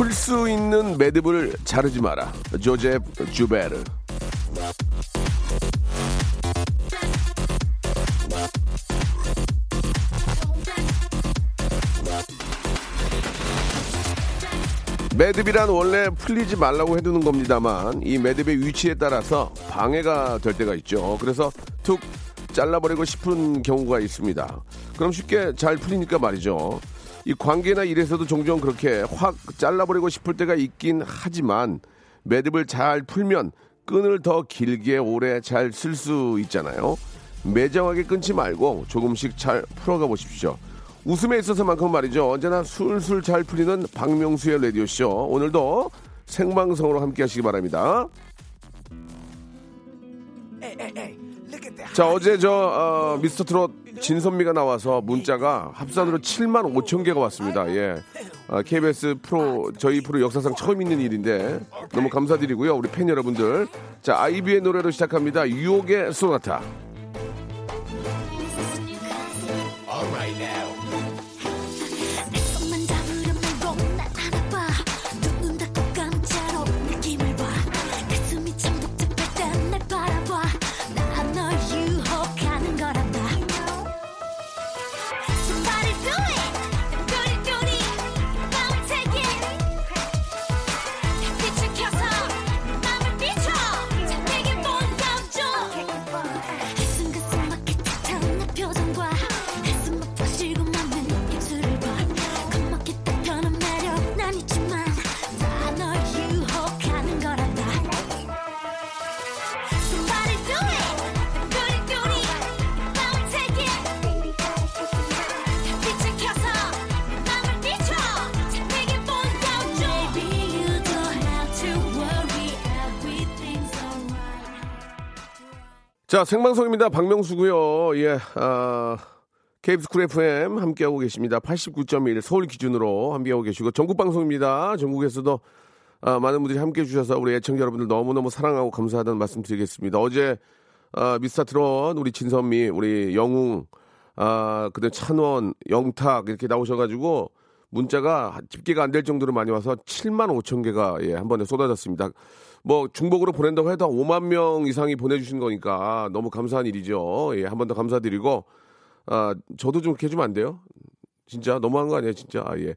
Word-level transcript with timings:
풀 0.00 0.14
수 0.14 0.48
있는 0.48 0.96
매듭을 0.96 1.56
자르지 1.62 2.00
마라. 2.00 2.32
조셉 2.58 3.02
주베르. 3.34 3.84
매듭이란 15.16 15.68
원래 15.68 16.08
풀리지 16.08 16.56
말라고 16.56 16.96
해두는 16.96 17.20
겁니다만 17.20 18.00
이 18.02 18.16
매듭의 18.16 18.56
위치에 18.64 18.94
따라서 18.94 19.52
방해가 19.68 20.38
될 20.38 20.56
때가 20.56 20.74
있죠. 20.76 21.18
그래서 21.20 21.52
툭 21.82 22.00
잘라버리고 22.54 23.04
싶은 23.04 23.60
경우가 23.60 24.00
있습니다. 24.00 24.62
그럼 24.96 25.12
쉽게 25.12 25.52
잘 25.56 25.76
풀리니까 25.76 26.18
말이죠. 26.18 26.80
이 27.30 27.34
관계나 27.38 27.84
일에서도 27.84 28.26
종종 28.26 28.60
그렇게 28.60 29.02
확 29.02 29.36
잘라버리고 29.56 30.08
싶을 30.08 30.36
때가 30.36 30.56
있긴 30.56 31.00
하지만 31.06 31.78
매듭을 32.24 32.66
잘 32.66 33.02
풀면 33.02 33.52
끈을 33.84 34.20
더 34.20 34.42
길게 34.42 34.98
오래 34.98 35.40
잘 35.40 35.70
쓸 35.72 35.94
수 35.94 36.38
있잖아요. 36.40 36.96
매정하게 37.44 38.02
끊지 38.02 38.32
말고 38.32 38.86
조금씩 38.88 39.38
잘 39.38 39.64
풀어가 39.76 40.08
보십시오. 40.08 40.58
웃음에 41.04 41.38
있어서만큼 41.38 41.92
말이죠. 41.92 42.32
언제나 42.32 42.64
술술 42.64 43.22
잘 43.22 43.44
풀리는 43.44 43.84
박명수의 43.94 44.60
라디오쇼. 44.62 45.28
오늘도 45.30 45.88
생방송으로 46.26 47.00
함께 47.00 47.22
하시기 47.22 47.42
바랍니다. 47.42 48.08
자, 51.92 52.08
어제 52.08 52.36
저, 52.38 52.50
어, 52.50 53.18
미스터 53.22 53.44
트롯 53.44 53.72
진선미가 54.00 54.52
나와서 54.52 55.00
문자가 55.00 55.70
합산으로 55.74 56.18
7만 56.18 56.74
5천 56.74 57.04
개가 57.04 57.18
왔습니다. 57.20 57.68
예. 57.74 57.96
아, 58.48 58.62
KBS 58.62 59.16
프로, 59.22 59.72
저희 59.78 60.00
프로 60.00 60.20
역사상 60.20 60.54
처음 60.54 60.82
있는 60.82 61.00
일인데 61.00 61.60
너무 61.92 62.08
감사드리고요. 62.08 62.74
우리 62.76 62.88
팬 62.90 63.08
여러분들. 63.08 63.66
자, 64.02 64.16
아이비의 64.18 64.60
노래로 64.60 64.90
시작합니다. 64.90 65.48
유혹의 65.48 66.12
소나타. 66.12 66.62
자, 126.10 126.24
생방송입니다. 126.24 126.88
박명수고요. 126.88 127.96
예, 127.98 128.18
아, 128.34 128.96
KBS 129.62 129.88
쿨 129.90 130.02
FM 130.02 130.58
함께하고 130.58 130.98
계십니다. 130.98 131.38
89.1 131.38 132.20
서울 132.20 132.46
기준으로 132.46 133.14
함께하고 133.14 133.44
계시고 133.44 133.70
전국 133.70 133.96
방송입니다. 133.96 134.76
전국에서도 134.76 135.38
아, 136.00 136.18
많은 136.18 136.40
분들이 136.40 136.58
함께해 136.58 136.84
주셔서 136.84 137.16
우리 137.16 137.32
애청자 137.36 137.60
여러분들 137.60 137.86
너무너무 137.86 138.28
사랑하고 138.28 138.72
감사하다는 138.72 139.18
말씀 139.20 139.40
드리겠습니다. 139.42 140.00
어제 140.00 140.36
아, 140.90 141.16
미스터 141.22 141.44
트롯 141.44 141.96
우리 141.96 142.10
진선미, 142.10 142.70
우리 142.70 143.14
영웅, 143.14 143.66
아, 144.16 144.68
그다음 144.74 144.90
찬원, 144.90 145.54
영탁 145.68 146.28
이렇게 146.28 146.48
나오셔가지고 146.48 147.30
문자가 147.68 148.40
집계가 148.48 148.82
안 148.82 148.90
될 148.90 149.04
정도로 149.04 149.32
많이 149.32 149.52
와서 149.52 149.76
7만 149.76 150.26
5천 150.42 150.64
개가 150.64 150.96
예, 151.02 151.14
한 151.14 151.28
번에 151.28 151.44
쏟아졌습니다. 151.44 152.10
뭐 152.62 152.88
중복으로 152.92 153.32
보낸다고 153.32 153.70
해도 153.70 153.88
5만 153.88 154.24
명 154.24 154.66
이상이 154.66 154.96
보내주신 154.96 155.38
거니까 155.38 156.08
너무 156.12 156.30
감사한 156.30 156.66
일이죠. 156.66 157.32
예, 157.36 157.44
한 157.46 157.58
번 157.58 157.68
더 157.68 157.74
감사드리고 157.74 158.44
아 159.06 159.34
저도 159.58 159.80
좀 159.80 159.92
이렇게 159.92 160.06
해주면 160.06 160.24
안 160.24 160.32
돼요? 160.32 160.60
진짜 161.26 161.60
너무한 161.60 161.86
거 161.88 161.96
아니에요, 161.96 162.12
진짜. 162.12 162.42
아, 162.44 162.58
예. 162.58 162.74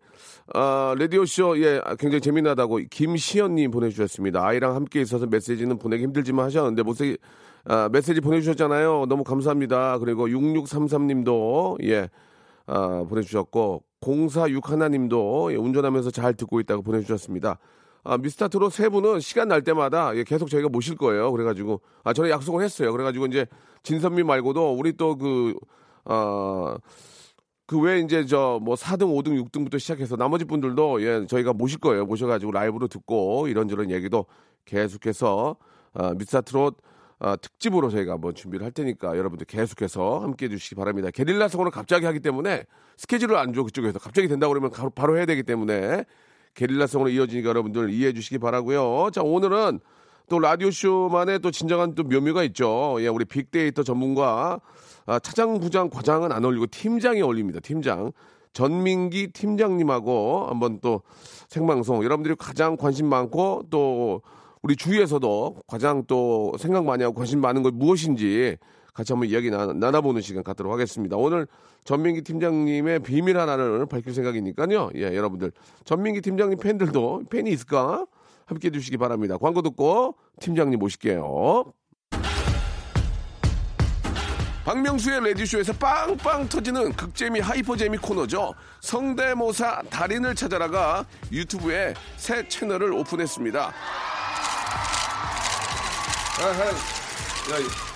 아, 0.53 0.94
라디오쇼, 0.99 1.59
예, 1.63 1.81
아, 1.83 1.95
굉장히 1.95 2.21
재미나다고 2.21 2.81
김시연님 2.91 3.71
보내주셨습니다. 3.71 4.45
아이랑 4.45 4.75
함께 4.75 5.01
있어서 5.01 5.25
메시지는 5.25 5.79
보내기 5.79 6.03
힘들지만 6.03 6.45
하셨는데, 6.45 6.83
메시지, 6.83 7.17
아, 7.65 7.89
메시지 7.91 8.21
보내주셨잖아요. 8.21 9.07
너무 9.09 9.23
감사합니다. 9.23 9.97
그리고 9.97 10.27
6633님도, 10.27 11.83
예, 11.85 12.09
아, 12.67 13.03
보내주셨고, 13.09 13.83
046 14.01 14.69
하나님도 14.69 15.50
예, 15.53 15.55
운전하면서 15.55 16.11
잘 16.11 16.35
듣고 16.35 16.59
있다고 16.59 16.83
보내주셨습니다. 16.83 17.57
아, 18.03 18.17
미스터 18.17 18.49
트롯 18.49 18.73
세 18.73 18.89
분은 18.89 19.19
시간 19.21 19.47
날 19.47 19.61
때마다 19.63 20.15
예, 20.15 20.23
계속 20.23 20.49
저희가 20.49 20.69
모실 20.69 20.97
거예요. 20.97 21.31
그래가지고, 21.31 21.81
아, 22.03 22.13
저는 22.13 22.29
약속을 22.31 22.63
했어요. 22.63 22.91
그래가지고 22.91 23.27
이제 23.27 23.45
진선미 23.83 24.23
말고도 24.23 24.73
우리 24.73 24.93
또 24.97 25.17
그, 25.17 25.53
아, 26.05 26.77
그 27.65 27.79
외에 27.79 27.99
이제 27.99 28.25
저 28.25 28.59
뭐 28.61 28.75
4등, 28.75 29.03
5등, 29.15 29.41
6등부터 29.49 29.79
시작해서 29.79 30.17
나머지 30.17 30.43
분들도 30.45 31.01
예, 31.01 31.25
저희가 31.27 31.53
모실 31.53 31.79
거예요. 31.79 32.05
모셔가지고 32.05 32.51
라이브로 32.51 32.87
듣고 32.87 33.47
이런저런 33.47 33.89
얘기도 33.89 34.25
계속해서 34.65 35.55
아, 35.93 36.13
미스터 36.17 36.41
트롯 36.41 36.77
아, 37.19 37.37
특집으로 37.37 37.89
저희가 37.89 38.13
한번 38.13 38.35
준비를 38.35 38.65
할 38.65 38.73
테니까 38.73 39.17
여러분들 39.17 39.45
계속해서 39.45 40.19
함께 40.19 40.45
해주시기 40.47 40.75
바랍니다. 40.75 41.09
게릴라 41.09 41.47
성으로 41.47 41.71
갑자기 41.71 42.05
하기 42.05 42.19
때문에 42.19 42.65
스케줄을 42.97 43.37
안 43.37 43.53
줘 43.53 43.63
그쪽에서 43.63 43.97
갑자기 43.97 44.27
된다고 44.27 44.51
그러면 44.51 44.71
바로, 44.71 44.89
바로 44.89 45.15
해야 45.17 45.25
되기 45.25 45.41
때문에 45.43 46.03
게릴라 46.53 46.87
성으로 46.87 47.09
이어지니까 47.09 47.50
여러분들 47.50 47.89
이해해 47.89 48.13
주시기 48.13 48.38
바라고요. 48.38 49.09
자 49.11 49.21
오늘은 49.21 49.79
또 50.29 50.39
라디오 50.39 50.71
쇼만의 50.71 51.39
또 51.39 51.51
진정한 51.51 51.95
또 51.95 52.03
묘미가 52.03 52.44
있죠. 52.45 52.97
예, 53.00 53.07
우리 53.07 53.25
빅데이터 53.25 53.83
전문가 53.83 54.59
아, 55.05 55.19
차장, 55.19 55.59
부장, 55.59 55.89
과장은 55.89 56.31
안 56.31 56.45
어울리고 56.45 56.67
팀장이 56.67 57.21
어울립니다. 57.21 57.59
팀장. 57.59 58.11
전민기 58.53 59.33
팀장님하고 59.33 60.45
한번 60.47 60.79
또 60.79 61.01
생방송 61.50 62.03
여러분들이 62.03 62.35
가장 62.38 62.77
관심 62.77 63.07
많고 63.07 63.63
또 63.71 64.21
우리 64.61 64.75
주위에서도 64.75 65.63
가장 65.67 66.03
또 66.07 66.53
생각 66.59 66.85
많이 66.85 67.03
하고 67.03 67.15
관심 67.15 67.41
많은 67.41 67.63
것 67.63 67.73
무엇인지 67.73 68.57
같이 68.94 69.12
한번 69.12 69.28
이야기 69.30 69.50
나, 69.50 69.74
나눠 69.74 70.01
보는 70.01 70.22
시간 70.22 70.44
갖도록 70.44 70.72
하겠습니다. 70.72 71.18
오늘 71.18 71.48
전민기 71.84 72.22
팀장님의 72.22 73.00
비밀 73.00 73.38
하나를 73.38 73.86
밝힐 73.88 74.13
생각이니까요. 74.13 74.92
예, 74.95 75.16
여러분들 75.16 75.51
전민기 75.84 76.22
팀장님 76.22 76.60
팬들도 76.60 77.24
팬이 77.30 77.51
있을까? 77.51 78.06
함께 78.45 78.68
해주시기 78.68 78.98
바랍니다. 78.98 79.38
광고 79.38 79.62
듣고 79.62 80.16
팀장님 80.40 80.80
모실게요. 80.80 81.74
박명수의 84.66 85.22
레디쇼에서 85.25 85.74
빵빵 85.74 86.48
터지는 86.48 86.94
극재미 86.94 87.42
하이퍼재미 87.42 87.98
코너죠. 87.98 88.54
성대모사 88.80 89.84
달인을 89.90 90.36
찾아라가 90.36 91.06
유튜브에 91.34 91.94
새 92.16 92.48
채널을 92.48 92.94
오픈했습니다. 92.94 93.60
아, 96.40 96.45
아, 96.45 96.50
야, 97.51 97.93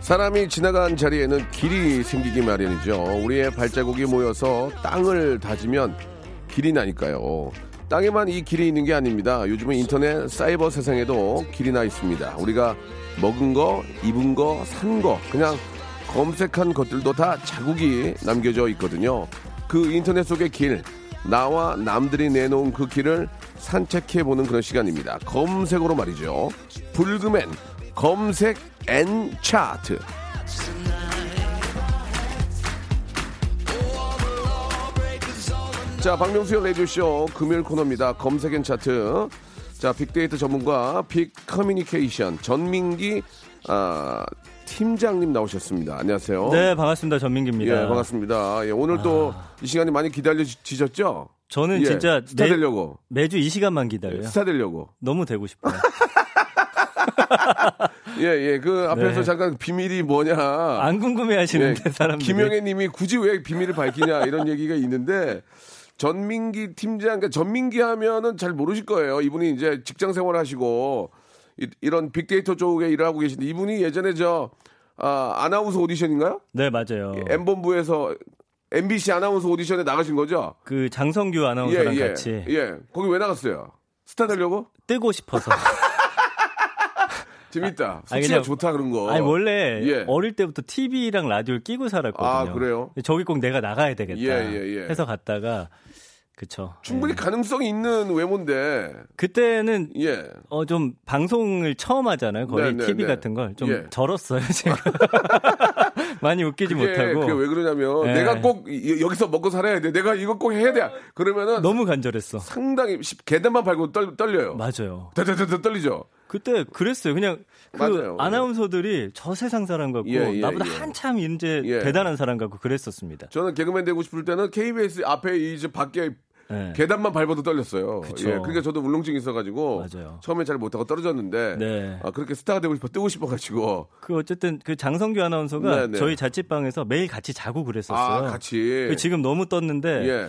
사람이 0.00 0.48
지나간 0.48 0.96
자리에는 0.96 1.50
길이 1.52 2.02
생기기 2.02 2.42
마련이죠. 2.42 3.22
우리의 3.24 3.52
발자국이 3.52 4.04
모여서 4.04 4.68
땅을 4.82 5.38
다지면 5.38 5.96
길이 6.48 6.72
나니까요. 6.72 7.52
땅에만 7.88 8.28
이 8.28 8.42
길이 8.42 8.68
있는 8.68 8.84
게 8.84 8.94
아닙니다. 8.94 9.46
요즘은 9.48 9.76
인터넷 9.76 10.28
사이버 10.28 10.70
세상에도 10.70 11.44
길이 11.52 11.70
나 11.70 11.84
있습니다. 11.84 12.36
우리가 12.38 12.74
먹은 13.20 13.54
거, 13.54 13.82
입은 14.02 14.34
거, 14.34 14.62
산 14.64 15.00
거, 15.00 15.20
그냥 15.30 15.56
검색한 16.08 16.74
것들도 16.74 17.12
다 17.12 17.36
자국이 17.44 18.14
남겨져 18.24 18.68
있거든요. 18.70 19.26
그 19.68 19.92
인터넷 19.92 20.24
속의 20.24 20.50
길, 20.50 20.82
나와 21.24 21.76
남들이 21.76 22.28
내놓은 22.28 22.72
그 22.72 22.88
길을 22.88 23.28
산책해 23.62 24.24
보는 24.24 24.44
그런 24.46 24.60
시간입니다. 24.60 25.18
검색으로 25.24 25.94
말이죠. 25.94 26.50
불금엔 26.92 27.48
검색 27.94 28.58
앤 28.88 29.34
차트. 29.40 29.98
자, 36.00 36.16
박명수의 36.16 36.64
라디오쇼 36.64 37.28
금요일 37.32 37.62
코너입니다. 37.62 38.14
검색 38.14 38.52
앤 38.54 38.62
차트. 38.64 39.28
자, 39.78 39.92
빅데이터 39.92 40.36
전문가 40.36 41.02
빅 41.02 41.32
커뮤니케이션 41.46 42.38
전민기 42.42 43.22
아, 43.68 44.26
팀장님 44.76 45.32
나오셨습니다. 45.32 45.98
안녕하세요. 45.98 46.48
네, 46.50 46.74
반갑습니다. 46.74 47.18
전민기입니다. 47.18 47.74
아. 47.74 47.82
예, 47.82 47.86
반갑습니다. 47.86 48.66
예, 48.66 48.70
오늘 48.70 49.02
또이 49.02 49.66
시간이 49.66 49.90
많이 49.90 50.10
기다려지셨죠? 50.10 51.28
저는 51.48 51.82
예, 51.82 51.86
진짜 51.86 52.22
스타 52.24 52.44
매- 52.44 52.50
되려고. 52.50 52.98
매 53.08 53.28
주 53.28 53.36
이 53.38 53.48
시간만 53.50 53.88
기다려요. 53.90 54.22
스타 54.22 54.44
되려고. 54.44 54.88
너무 54.98 55.26
되고 55.26 55.46
싶어요. 55.46 55.74
예, 58.20 58.24
예. 58.24 58.58
그 58.60 58.86
앞에서 58.88 59.20
네. 59.20 59.24
잠깐 59.24 59.58
비밀이 59.58 60.02
뭐냐. 60.04 60.34
안 60.80 60.98
궁금해 61.00 61.36
하시는데 61.36 61.90
사람들이. 61.90 62.30
예, 62.30 62.34
김영애 62.34 62.60
님이 62.62 62.88
굳이 62.88 63.18
왜 63.18 63.42
비밀을 63.42 63.74
밝히냐 63.74 64.24
이런 64.24 64.48
얘기가 64.48 64.74
있는데 64.76 65.42
전민기 65.98 66.74
팀장, 66.74 67.20
그러니까 67.20 67.28
전민기 67.28 67.80
하면은 67.80 68.38
잘 68.38 68.52
모르실 68.54 68.86
거예요. 68.86 69.20
이분이 69.20 69.50
이제 69.50 69.82
직장 69.84 70.14
생활 70.14 70.36
하시고 70.36 71.10
이, 71.58 71.90
런 71.90 72.10
빅데이터 72.12 72.54
쪽에 72.54 72.88
일을 72.88 73.04
하고 73.06 73.18
계신데 73.18 73.44
이분이 73.46 73.82
예전에 73.82 74.14
저 74.14 74.50
아, 74.96 75.34
아나운서 75.38 75.80
오디션인가요? 75.80 76.40
네, 76.52 76.70
맞아요. 76.70 77.14
M본부에서 77.28 78.14
MBC 78.70 79.12
아나운서 79.12 79.48
오디션에 79.48 79.82
나가신 79.82 80.16
거죠? 80.16 80.54
그 80.64 80.88
장성규 80.88 81.46
아나운서랑 81.46 81.94
예, 81.96 82.08
같이 82.08 82.44
예. 82.48 82.74
거기 82.92 83.10
왜 83.10 83.18
나갔어요? 83.18 83.70
스타 84.06 84.26
되려고? 84.26 84.66
뜨고 84.86 85.12
싶어서. 85.12 85.50
재밌다. 87.50 88.02
수치가 88.06 88.20
그냥- 88.26 88.42
좋다 88.42 88.72
그런 88.72 88.90
거. 88.90 89.10
아니 89.10 89.20
원래 89.20 89.80
예. 89.84 90.04
어릴 90.06 90.34
때부터 90.34 90.62
TV랑 90.66 91.28
라디오를 91.28 91.62
끼고 91.62 91.88
살았거든요. 91.88 92.26
아, 92.26 92.50
그래요? 92.52 92.90
저기 93.04 93.24
꼭 93.24 93.40
내가 93.40 93.60
나가야 93.60 93.94
되겠다. 93.94 94.20
예, 94.20 94.52
예, 94.54 94.76
예. 94.76 94.88
해서 94.88 95.04
갔다가 95.04 95.68
그쵸. 96.36 96.74
충분히 96.82 97.14
가능성이 97.14 97.68
있는 97.68 98.12
외모인데. 98.12 98.92
그때는 99.16 99.90
예. 100.00 100.24
어 100.48 100.64
좀 100.64 100.94
방송을 101.06 101.74
처음 101.76 102.08
하잖아요. 102.08 102.46
거의 102.48 102.72
네, 102.72 102.78
네, 102.78 102.86
TV 102.86 103.04
네. 103.04 103.14
같은 103.14 103.34
걸좀 103.34 103.68
예. 103.70 103.84
절었어요, 103.90 104.40
제가. 104.52 104.76
많이 106.22 106.44
웃기지 106.44 106.74
그게, 106.74 106.86
못하고. 106.88 107.20
그게 107.26 107.32
왜 107.32 107.46
그러냐면 107.48 108.06
예. 108.08 108.14
내가 108.14 108.40
꼭 108.40 108.68
이- 108.70 109.00
여기서 109.00 109.28
먹고 109.28 109.50
살아야 109.50 109.80
돼. 109.80 109.92
내가 109.92 110.14
이거 110.14 110.38
꼭 110.38 110.52
해야 110.52 110.72
돼. 110.72 110.88
그러면은 111.14 111.60
너무 111.62 111.84
간절했어. 111.84 112.38
상당히 112.38 113.02
시- 113.02 113.16
계단만 113.24 113.64
밟고 113.64 113.92
떨, 113.92 114.16
떨려요. 114.16 114.54
맞아요. 114.54 115.10
더더더 115.14 115.60
떨리죠. 115.60 116.04
그때 116.28 116.64
그랬어요. 116.72 117.12
그냥 117.14 117.44
그 117.72 117.76
맞아요. 117.82 118.16
아나운서들이 118.18 119.10
저 119.12 119.34
세상 119.34 119.66
사람 119.66 119.92
같고 119.92 120.08
예, 120.10 120.32
예, 120.36 120.40
나보다 120.40 120.66
예. 120.66 120.70
한참 120.78 121.18
이제 121.18 121.60
예. 121.64 121.80
대단한 121.80 122.16
사람 122.16 122.38
같고 122.38 122.58
그랬었습니다. 122.58 123.28
저는 123.28 123.54
개그맨 123.54 123.84
되고 123.84 124.02
싶을 124.02 124.24
때는 124.24 124.50
KBS 124.50 125.02
앞에 125.04 125.36
이제 125.36 125.70
밖에 125.70 126.10
예. 126.52 126.72
계단만 126.76 127.12
밟아도 127.12 127.42
떨렸어요. 127.42 128.00
그쵸. 128.02 128.28
예, 128.28 128.34
그러니까 128.34 128.60
저도 128.62 128.80
울렁증이 128.80 129.16
있어가지고 129.18 129.86
맞아요. 129.92 130.18
처음에 130.22 130.44
잘 130.44 130.58
못하고 130.58 130.84
떨어졌는데 130.84 131.56
네. 131.58 131.98
아, 132.02 132.10
그렇게 132.10 132.34
스타가 132.34 132.60
되고 132.60 132.74
싶어 132.74 132.88
뜨고 132.88 133.08
싶어가지고 133.08 133.88
그 134.00 134.16
어쨌든 134.16 134.60
그 134.64 134.76
장성규 134.76 135.22
아나운서가 135.22 135.76
네, 135.76 135.86
네. 135.88 135.98
저희 135.98 136.16
자취방에서 136.16 136.84
매일 136.84 137.08
같이 137.08 137.32
자고 137.32 137.64
그랬었어요. 137.64 137.98
아 137.98 138.22
같이 138.22 138.86
그 138.88 138.96
지금 138.96 139.22
너무 139.22 139.46
떴는데 139.46 140.08
예 140.08 140.28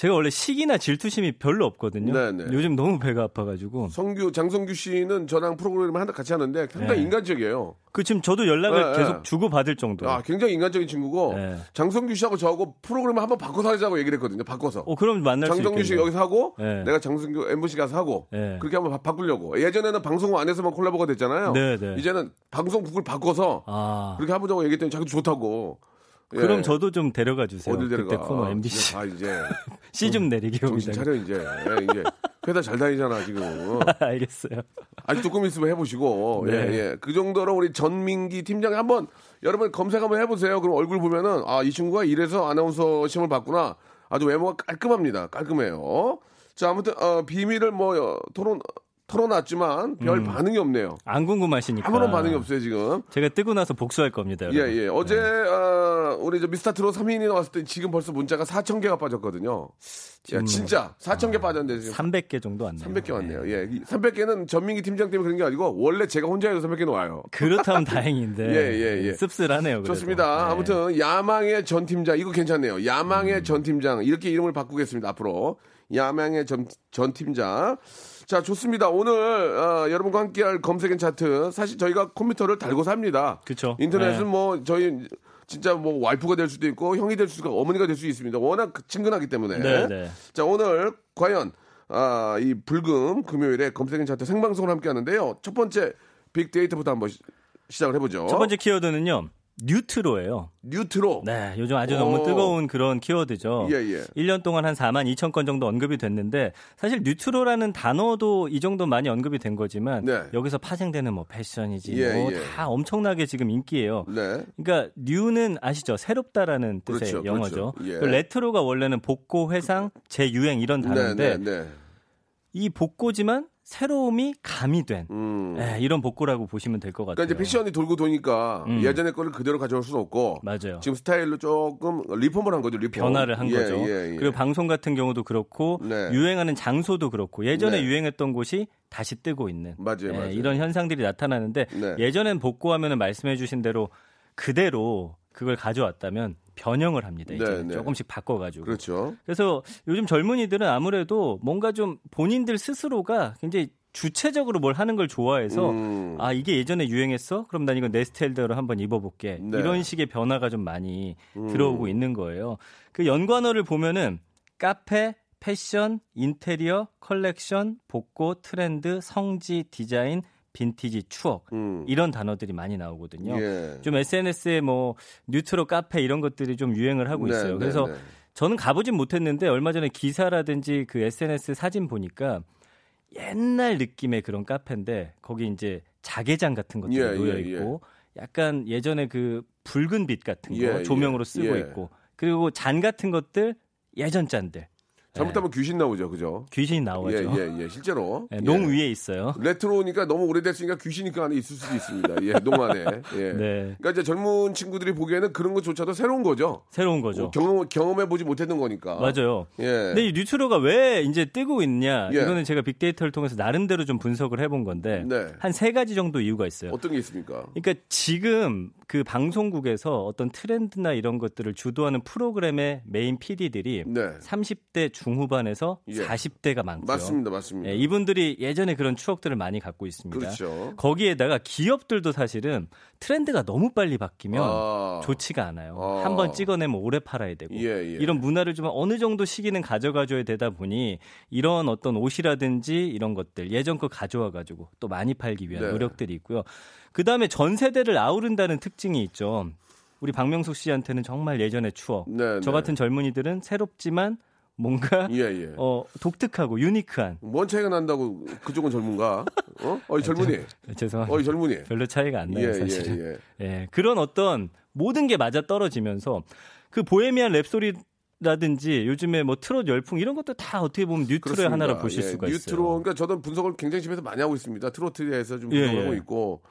제가 0.00 0.14
원래 0.14 0.30
시기나 0.30 0.78
질투심이 0.78 1.32
별로 1.32 1.66
없거든요. 1.66 2.14
네, 2.14 2.32
네. 2.32 2.44
요즘 2.52 2.74
너무 2.74 2.98
배가 2.98 3.24
아파가지고 3.24 3.88
성규 3.90 4.32
장성규 4.32 4.72
씨는 4.72 5.26
저랑 5.26 5.58
프로그램을 5.58 6.00
하나 6.00 6.10
같이 6.10 6.32
하는데 6.32 6.66
상당히 6.68 7.00
네. 7.00 7.04
인간적이에요. 7.04 7.74
그 7.92 8.02
지금 8.02 8.22
저도 8.22 8.46
연락을 8.46 8.92
네, 8.92 8.98
계속 8.98 9.12
네. 9.12 9.18
주고 9.24 9.50
받을 9.50 9.76
정도. 9.76 10.08
아, 10.08 10.22
굉장히 10.22 10.54
인간적인 10.54 10.88
친구고 10.88 11.34
네. 11.34 11.58
장성규 11.74 12.14
씨하고 12.14 12.38
저하고 12.38 12.76
프로그램을 12.80 13.20
한번 13.20 13.36
바꿔서 13.36 13.68
하자고 13.68 13.98
얘기를 13.98 14.16
했거든요. 14.16 14.42
바꿔서. 14.42 14.80
어 14.86 14.94
그럼 14.94 15.22
만날 15.22 15.50
수 15.50 15.56
장성규 15.56 15.84
씨. 15.84 15.94
여기서 15.94 16.18
하고 16.18 16.54
네. 16.58 16.82
내가 16.84 16.98
장성규 16.98 17.50
MBC 17.50 17.76
가서 17.76 17.94
하고 17.94 18.26
네. 18.32 18.56
그렇게 18.58 18.76
한번 18.78 18.92
바, 18.92 19.02
바꾸려고. 19.02 19.60
예전에는 19.60 20.00
방송 20.00 20.38
안에서만 20.38 20.72
콜라보가 20.72 21.04
됐잖아요. 21.04 21.52
네, 21.52 21.76
네. 21.76 21.96
이제는 21.98 22.30
방송국을 22.50 23.04
바꿔서 23.04 23.64
아 23.66 24.14
그렇게 24.16 24.32
해보자고 24.32 24.64
얘기했더니 24.64 24.90
자기도 24.90 25.10
좋다고. 25.10 25.78
예. 26.34 26.38
그럼 26.38 26.62
저도 26.62 26.90
좀 26.90 27.12
데려가 27.12 27.46
주세요. 27.46 27.74
어딜 27.74 27.88
데려가? 27.88 28.10
그때 28.10 28.22
코너 28.28 28.44
아, 28.46 28.50
MBC 28.50 28.96
아 28.96 29.04
이제 29.04 29.36
C 29.92 30.10
좀 30.10 30.28
내리게 30.28 30.58
정신. 30.58 30.92
차려 30.92 31.14
이제. 31.14 31.34
예, 31.34 31.84
이제 31.84 32.04
회사 32.46 32.62
잘 32.62 32.78
다니잖아 32.78 33.24
지금. 33.24 33.42
어. 33.42 33.80
알겠어요. 33.98 34.60
아직 35.06 35.22
조금 35.22 35.44
있으면 35.44 35.70
해보시고 35.70 36.44
네. 36.46 36.52
예, 36.52 36.72
예. 36.72 36.96
그 37.00 37.12
정도로 37.12 37.54
우리 37.54 37.72
전민기 37.72 38.42
팀장이 38.44 38.74
한번 38.74 39.08
여러분 39.42 39.72
검색 39.72 40.02
한번 40.02 40.20
해보세요. 40.20 40.60
그럼 40.60 40.76
얼굴 40.76 41.00
보면은 41.00 41.42
아 41.46 41.62
이 41.62 41.70
친구가 41.70 42.04
이래서 42.04 42.48
아나운서 42.48 43.08
시험을 43.08 43.28
봤구나. 43.28 43.74
아주 44.08 44.26
외모가 44.26 44.54
깔끔합니다. 44.64 45.26
깔끔해요. 45.28 46.18
자 46.54 46.70
아무튼 46.70 46.92
어, 47.00 47.22
비밀을 47.26 47.72
뭐 47.72 47.96
어, 47.98 48.18
토론 48.34 48.60
털어놨지만 49.10 49.96
별 49.98 50.22
반응이 50.22 50.56
없네요. 50.58 50.96
안 51.04 51.26
궁금하시니까. 51.26 51.86
아무런 51.88 52.12
반응이 52.12 52.34
없어요 52.36 52.60
지금. 52.60 53.02
제가 53.10 53.28
뜨고 53.30 53.54
나서 53.54 53.74
복수할 53.74 54.10
겁니다. 54.10 54.46
예, 54.52 54.58
여러분. 54.58 54.76
예. 54.76 54.86
어제, 54.88 55.18
어, 55.18 56.16
우리 56.20 56.40
저 56.40 56.46
미스터 56.46 56.72
트롯 56.72 56.94
3인이 56.94 57.26
나왔을 57.26 57.50
때 57.50 57.64
지금 57.64 57.90
벌써 57.90 58.12
문자가 58.12 58.44
4,000개가 58.44 58.98
빠졌거든요. 58.98 59.68
야, 60.34 60.42
진짜. 60.44 60.94
4,000개 61.00 61.40
빠졌는데 61.40 61.80
지금 61.80 61.94
300개 61.96 62.40
정도 62.40 62.66
왔네요. 62.66 62.86
300개 62.86 63.12
왔네요. 63.12 63.48
예. 63.50 63.66
이 63.70 63.80
300개는 63.82 64.46
전민기 64.46 64.82
팀장 64.82 65.10
때문에 65.10 65.24
그런 65.26 65.36
게 65.38 65.44
아니고 65.44 65.74
원래 65.82 66.06
제가 66.06 66.28
혼자 66.28 66.48
해도 66.48 66.60
300개는 66.60 66.90
와요. 66.92 67.22
그렇다면 67.32 67.84
다행인데. 67.84 68.44
예, 68.48 68.74
예, 69.00 69.06
예. 69.08 69.12
씁쓸하네요. 69.14 69.78
그래도. 69.78 69.92
좋습니다. 69.94 70.24
네. 70.46 70.52
아무튼 70.52 70.98
야망의 70.98 71.64
전 71.64 71.84
팀장 71.86 72.16
이거 72.18 72.30
괜찮네요. 72.30 72.84
야망의 72.84 73.38
음. 73.38 73.44
전 73.44 73.62
팀장 73.62 74.04
이렇게 74.04 74.30
이름을 74.30 74.52
바꾸겠습니다. 74.52 75.08
앞으로 75.08 75.58
야망의 75.92 76.46
전, 76.46 76.66
전 76.92 77.12
팀장. 77.12 77.76
자 78.30 78.40
좋습니다. 78.42 78.88
오늘 78.90 79.12
어, 79.12 79.90
여러분과 79.90 80.20
함께할 80.20 80.60
검색엔 80.60 80.98
차트 80.98 81.50
사실 81.50 81.76
저희가 81.78 82.12
컴퓨터를 82.12 82.60
달고 82.60 82.84
삽니다. 82.84 83.40
그쵸. 83.44 83.76
인터넷은 83.80 84.18
네. 84.18 84.24
뭐 84.24 84.62
저희 84.62 85.08
진짜 85.48 85.74
뭐 85.74 85.98
와이프가 86.00 86.36
될 86.36 86.48
수도 86.48 86.68
있고 86.68 86.96
형이 86.96 87.16
될 87.16 87.26
수도 87.26 87.48
있고 87.48 87.60
어머니가 87.60 87.88
될 87.88 87.96
수 87.96 88.06
있습니다. 88.06 88.38
워낙 88.38 88.72
친근하기 88.86 89.26
때문에. 89.26 89.58
네, 89.58 89.88
네. 89.88 90.10
자 90.32 90.44
오늘 90.44 90.92
과연 91.16 91.50
아, 91.88 92.38
이 92.40 92.54
불금 92.54 93.24
금요일에 93.24 93.70
검색엔 93.70 94.06
차트 94.06 94.24
생방송을 94.24 94.70
함께 94.70 94.86
하는데요. 94.86 95.38
첫 95.42 95.52
번째 95.52 95.92
빅데이터부터 96.32 96.92
한번 96.92 97.08
시, 97.08 97.18
작을 97.80 97.96
해보죠. 97.96 98.28
첫 98.30 98.38
번째 98.38 98.54
키워드는요. 98.54 99.28
뉴트로예요. 99.62 100.50
뉴트로. 100.62 101.22
네, 101.24 101.54
요즘 101.58 101.76
아주 101.76 101.96
너무 101.96 102.18
오. 102.18 102.22
뜨거운 102.24 102.66
그런 102.66 102.98
키워드죠. 103.00 103.68
예, 103.70 103.74
예. 103.74 104.02
1년 104.16 104.42
동안 104.42 104.64
한 104.64 104.74
4만 104.74 105.12
2천 105.14 105.32
건 105.32 105.44
정도 105.44 105.66
언급이 105.66 105.96
됐는데 105.98 106.52
사실 106.76 107.02
뉴트로라는 107.02 107.72
단어도 107.72 108.48
이 108.48 108.60
정도 108.60 108.86
많이 108.86 109.08
언급이 109.08 109.38
된 109.38 109.56
거지만 109.56 110.04
네. 110.04 110.22
여기서 110.32 110.58
파생되는 110.58 111.12
뭐 111.12 111.24
패션이지 111.28 112.00
예, 112.00 112.14
뭐 112.14 112.32
예. 112.32 112.40
다 112.40 112.68
엄청나게 112.68 113.26
지금 113.26 113.50
인기예요. 113.50 114.06
네. 114.08 114.44
그러니까 114.56 114.90
new는 114.96 115.58
아시죠? 115.60 115.96
새롭다라는 115.96 116.82
뜻의 116.84 117.12
그렇죠, 117.12 117.22
영어죠. 117.24 117.72
그렇죠. 117.72 117.92
예. 117.92 117.98
그 117.98 118.04
레트로가 118.06 118.62
원래는 118.62 119.00
복고, 119.00 119.52
회상, 119.52 119.90
재유행 120.08 120.60
이런 120.60 120.80
네, 120.80 120.88
단어인데 120.88 121.38
네, 121.38 121.50
네. 121.50 121.68
이 122.52 122.68
복고지만 122.70 123.46
새로움이 123.70 124.34
가미된 124.42 125.06
음. 125.12 125.54
예, 125.56 125.78
이런 125.78 126.00
복고라고 126.00 126.48
보시면 126.48 126.80
될 126.80 126.90
것 126.92 127.04
같아요. 127.04 127.14
그러니까 127.14 127.32
이제 127.32 127.38
패션이 127.38 127.70
돌고 127.70 127.94
도니까 127.94 128.64
음. 128.66 128.82
예전의 128.82 129.12
거를 129.12 129.30
그대로 129.30 129.60
가져올 129.60 129.84
수는 129.84 130.00
없고 130.00 130.40
맞아요. 130.42 130.80
지금 130.82 130.96
스타일로 130.96 131.38
조금 131.38 132.02
리폼을 132.18 132.52
한 132.52 132.62
거죠. 132.62 132.78
리폼. 132.78 132.90
변화를 133.00 133.38
한 133.38 133.48
예, 133.48 133.52
거죠. 133.54 133.76
예, 133.88 134.10
예. 134.12 134.16
그리고 134.16 134.32
방송 134.32 134.66
같은 134.66 134.96
경우도 134.96 135.22
그렇고 135.22 135.78
네. 135.84 136.10
유행하는 136.10 136.56
장소도 136.56 137.10
그렇고 137.10 137.44
예전에 137.46 137.78
네. 137.80 137.84
유행했던 137.86 138.32
곳이 138.32 138.66
다시 138.88 139.14
뜨고 139.22 139.48
있는 139.48 139.76
맞아요, 139.78 139.98
예, 140.08 140.12
맞아요. 140.18 140.30
이런 140.32 140.56
현상들이 140.56 141.04
나타나는데 141.04 141.66
네. 141.66 141.94
예전엔 141.96 142.40
복고하면은 142.40 142.98
말씀해 142.98 143.36
주신 143.36 143.62
대로 143.62 143.88
그대로 144.34 145.14
그걸 145.32 145.54
가져왔다면 145.54 146.34
변형을 146.60 147.06
합니다. 147.06 147.34
이제 147.34 147.44
네, 147.44 147.62
네. 147.62 147.74
조금씩 147.74 148.06
바꿔가지고. 148.06 148.66
그렇죠. 148.66 149.16
그래서 149.24 149.62
요즘 149.88 150.04
젊은이들은 150.04 150.66
아무래도 150.66 151.38
뭔가 151.42 151.72
좀 151.72 151.96
본인들 152.10 152.58
스스로가 152.58 153.34
굉장히 153.40 153.70
주체적으로 153.92 154.60
뭘 154.60 154.74
하는 154.74 154.94
걸 154.94 155.08
좋아해서 155.08 155.70
음. 155.70 156.16
아 156.20 156.32
이게 156.32 156.56
예전에 156.56 156.86
유행했어? 156.88 157.46
그럼 157.48 157.64
난 157.64 157.76
이건 157.76 157.90
내 157.90 158.04
스타일대로 158.04 158.54
한번 158.54 158.78
입어볼게. 158.78 159.38
네. 159.40 159.58
이런 159.58 159.82
식의 159.82 160.06
변화가 160.06 160.50
좀 160.50 160.60
많이 160.60 161.16
음. 161.36 161.48
들어오고 161.48 161.88
있는 161.88 162.12
거예요. 162.12 162.58
그 162.92 163.06
연관어를 163.06 163.64
보면은 163.64 164.20
카페, 164.58 165.14
패션, 165.40 166.00
인테리어, 166.14 166.88
컬렉션, 167.00 167.78
복고, 167.88 168.42
트렌드, 168.42 169.00
성지, 169.00 169.64
디자인, 169.70 170.22
빈티지, 170.52 171.04
추억 171.08 171.52
음. 171.52 171.84
이런 171.86 172.10
단어들이 172.10 172.52
많이 172.52 172.76
나오거든요. 172.76 173.40
예. 173.40 173.78
좀 173.82 173.96
SNS에 173.96 174.60
뭐 174.60 174.94
뉴트로 175.28 175.66
카페 175.66 176.00
이런 176.02 176.20
것들이 176.20 176.56
좀 176.56 176.76
유행을 176.76 177.10
하고 177.10 177.26
네, 177.26 177.32
있어요. 177.32 177.52
네, 177.52 177.58
그래서 177.58 177.86
네. 177.86 177.94
저는 178.34 178.56
가보진 178.56 178.96
못했는데 178.96 179.48
얼마 179.48 179.72
전에 179.72 179.88
기사라든지 179.88 180.86
그 180.88 181.00
SNS 181.00 181.54
사진 181.54 181.88
보니까 181.88 182.42
옛날 183.16 183.78
느낌의 183.78 184.22
그런 184.22 184.44
카페인데 184.44 185.14
거기 185.20 185.46
이제 185.46 185.82
자개장 186.02 186.54
같은 186.54 186.80
것들이 186.80 187.00
예, 187.00 187.10
놓여 187.12 187.34
예, 187.34 187.40
있고 187.40 187.80
약간 188.16 188.66
예전에 188.66 189.06
그 189.06 189.42
붉은 189.64 190.06
빛 190.06 190.24
같은 190.24 190.58
거 190.58 190.78
예, 190.78 190.82
조명으로 190.82 191.22
예, 191.22 191.24
쓰고 191.24 191.56
예. 191.56 191.60
있고 191.60 191.90
그리고 192.16 192.50
잔 192.50 192.80
같은 192.80 193.10
것들 193.10 193.54
예전 193.96 194.28
잔들 194.28 194.66
잘못하면 195.12 195.50
귀신 195.50 195.76
나오죠, 195.76 196.08
그죠? 196.08 196.46
귀신이 196.52 196.80
나오죠. 196.82 197.16
예, 197.16 197.22
예, 197.24 197.62
예. 197.64 197.68
실제로. 197.68 198.28
네, 198.30 198.38
예. 198.38 198.44
농 198.44 198.68
위에 198.68 198.88
있어요. 198.88 199.34
레트로니까 199.40 200.06
너무 200.06 200.26
오래됐으니까 200.26 200.76
귀신이 200.76 201.10
그 201.10 201.20
안에 201.20 201.34
있을 201.36 201.56
수도 201.56 201.74
있습니다. 201.74 202.14
예, 202.22 202.32
농 202.44 202.62
안에. 202.62 202.84
예. 203.16 203.32
네. 203.34 203.76
그러니까 203.78 203.90
이제 203.90 204.02
젊은 204.04 204.54
친구들이 204.54 204.92
보기에는 204.94 205.32
그런 205.32 205.52
것조차도 205.54 205.94
새로운 205.94 206.22
거죠. 206.22 206.62
새로운 206.70 207.00
거죠. 207.00 207.30
경험 207.32 207.68
경험해 207.68 208.08
보지 208.08 208.24
못했던 208.24 208.58
거니까. 208.58 208.96
맞아요. 208.96 209.46
예. 209.58 209.64
근데 209.64 210.06
이 210.06 210.12
뉴트로가 210.12 210.58
왜 210.58 211.02
이제 211.02 211.24
뜨고 211.24 211.62
있냐? 211.62 212.10
예. 212.12 212.22
이거는 212.22 212.44
제가 212.44 212.62
빅데이터를 212.62 213.10
통해서 213.10 213.34
나름대로 213.34 213.84
좀 213.84 213.98
분석을 213.98 214.38
해본 214.38 214.62
건데 214.62 215.04
네. 215.08 215.26
한세 215.40 215.72
가지 215.72 215.96
정도 215.96 216.20
이유가 216.20 216.46
있어요. 216.46 216.70
어떤 216.72 216.92
게 216.92 216.98
있습니까? 216.98 217.46
그러니까 217.54 217.74
지금 217.88 218.70
그 218.90 219.04
방송국에서 219.04 220.04
어떤 220.04 220.30
트렌드나 220.30 220.92
이런 220.94 221.18
것들을 221.18 221.54
주도하는 221.54 222.00
프로그램의 222.02 222.82
메인 222.84 223.20
PD들이 223.20 223.84
네. 223.86 224.18
30대 224.18 224.92
중후반에서 224.92 225.78
예. 225.86 226.04
40대가 226.04 226.64
많고요. 226.64 226.86
맞습니다, 226.88 227.30
맞습니다. 227.30 227.70
예, 227.70 227.76
이분들이 227.76 228.38
예전에 228.40 228.74
그런 228.74 228.96
추억들을 228.96 229.36
많이 229.36 229.60
갖고 229.60 229.86
있습니다. 229.86 230.18
그렇죠. 230.18 230.74
거기에다가 230.76 231.38
기업들도 231.38 232.10
사실은 232.10 232.66
트렌드가 232.98 233.44
너무 233.44 233.70
빨리 233.70 233.96
바뀌면 233.96 234.42
아. 234.42 235.00
좋지가 235.04 235.46
않아요. 235.46 235.78
아. 235.80 236.04
한번 236.04 236.32
찍어내면 236.32 236.74
오래 236.74 236.98
팔아야 236.98 237.36
되고 237.36 237.54
예, 237.54 237.66
예. 237.66 237.92
이런 237.92 238.20
문화를 238.20 238.54
좀 238.54 238.66
어느 238.72 238.98
정도 238.98 239.24
시기는 239.24 239.60
가져가줘야 239.62 240.24
되다 240.24 240.50
보니 240.50 240.98
이런 241.30 241.68
어떤 241.68 241.94
옷이라든지 241.94 242.88
이런 242.88 243.14
것들 243.14 243.52
예전 243.52 243.78
거 243.78 243.86
가져와 243.86 244.32
가지고 244.32 244.68
또 244.80 244.88
많이 244.88 245.14
팔기 245.14 245.48
위한 245.48 245.66
네. 245.66 245.70
노력들이 245.70 246.12
있고요. 246.14 246.42
그 246.92 247.04
다음에 247.04 247.28
전 247.28 247.56
세대를 247.56 247.96
아우른다는 247.96 248.58
특징 248.58 248.79
이 248.88 249.02
있죠. 249.04 249.50
우리 250.00 250.12
박명숙 250.12 250.56
씨한테는 250.56 251.02
정말 251.02 251.40
예전의 251.40 251.72
추억. 251.72 252.08
네, 252.08 252.40
저 252.40 252.50
네. 252.50 252.52
같은 252.52 252.74
젊은이들은 252.74 253.42
새롭지만 253.42 254.16
뭔가 254.56 255.08
예, 255.12 255.18
예. 255.20 255.52
어, 255.56 255.84
독특하고 256.00 256.60
유니크한. 256.60 257.18
뭔 257.20 257.46
차이가 257.46 257.68
난다고 257.68 258.24
그쪽은 258.44 258.70
젊은가? 258.70 259.24
어? 259.62 259.80
어이 259.88 260.02
젊은이. 260.02 260.38
죄송합니다. 260.76 261.14
어이 261.14 261.24
젊은이. 261.24 261.64
별로 261.64 261.86
차이가 261.86 262.20
안 262.20 262.30
나요, 262.30 262.48
예, 262.48 262.52
사실은. 262.54 262.98
예, 262.98 263.44
예. 263.44 263.46
예, 263.46 263.68
그런 263.70 263.98
어떤 263.98 264.48
모든 264.72 265.06
게 265.06 265.16
맞아 265.16 265.40
떨어지면서 265.42 266.22
그 266.70 266.82
보헤미안 266.82 267.32
랩소리 267.32 267.76
라든지 268.22 268.86
요즘에 268.86 269.22
뭐 269.22 269.34
트롯 269.40 269.66
열풍 269.66 269.98
이런 269.98 270.14
것도 270.14 270.34
다 270.34 270.60
어떻게 270.60 270.84
보면 270.84 271.06
뉴트로의. 271.08 271.48
하나로 271.48 271.78
보실 271.78 272.02
예, 272.04 272.08
수가 272.08 272.26
뉴트로, 272.26 272.36
있어요. 272.36 272.66
그러니까 272.82 272.94
저도 272.94 273.20
분석을 273.22 273.56
굉장히 273.56 273.82
집에서 273.82 274.02
많이 274.02 274.20
하고 274.20 274.34
있습니다. 274.34 274.70
트로트에 274.70 275.08
대해서 275.08 275.38
좀 275.38 275.50
예, 275.54 275.66
분석하고 275.66 275.92
예. 275.94 275.96
있고, 275.96 276.42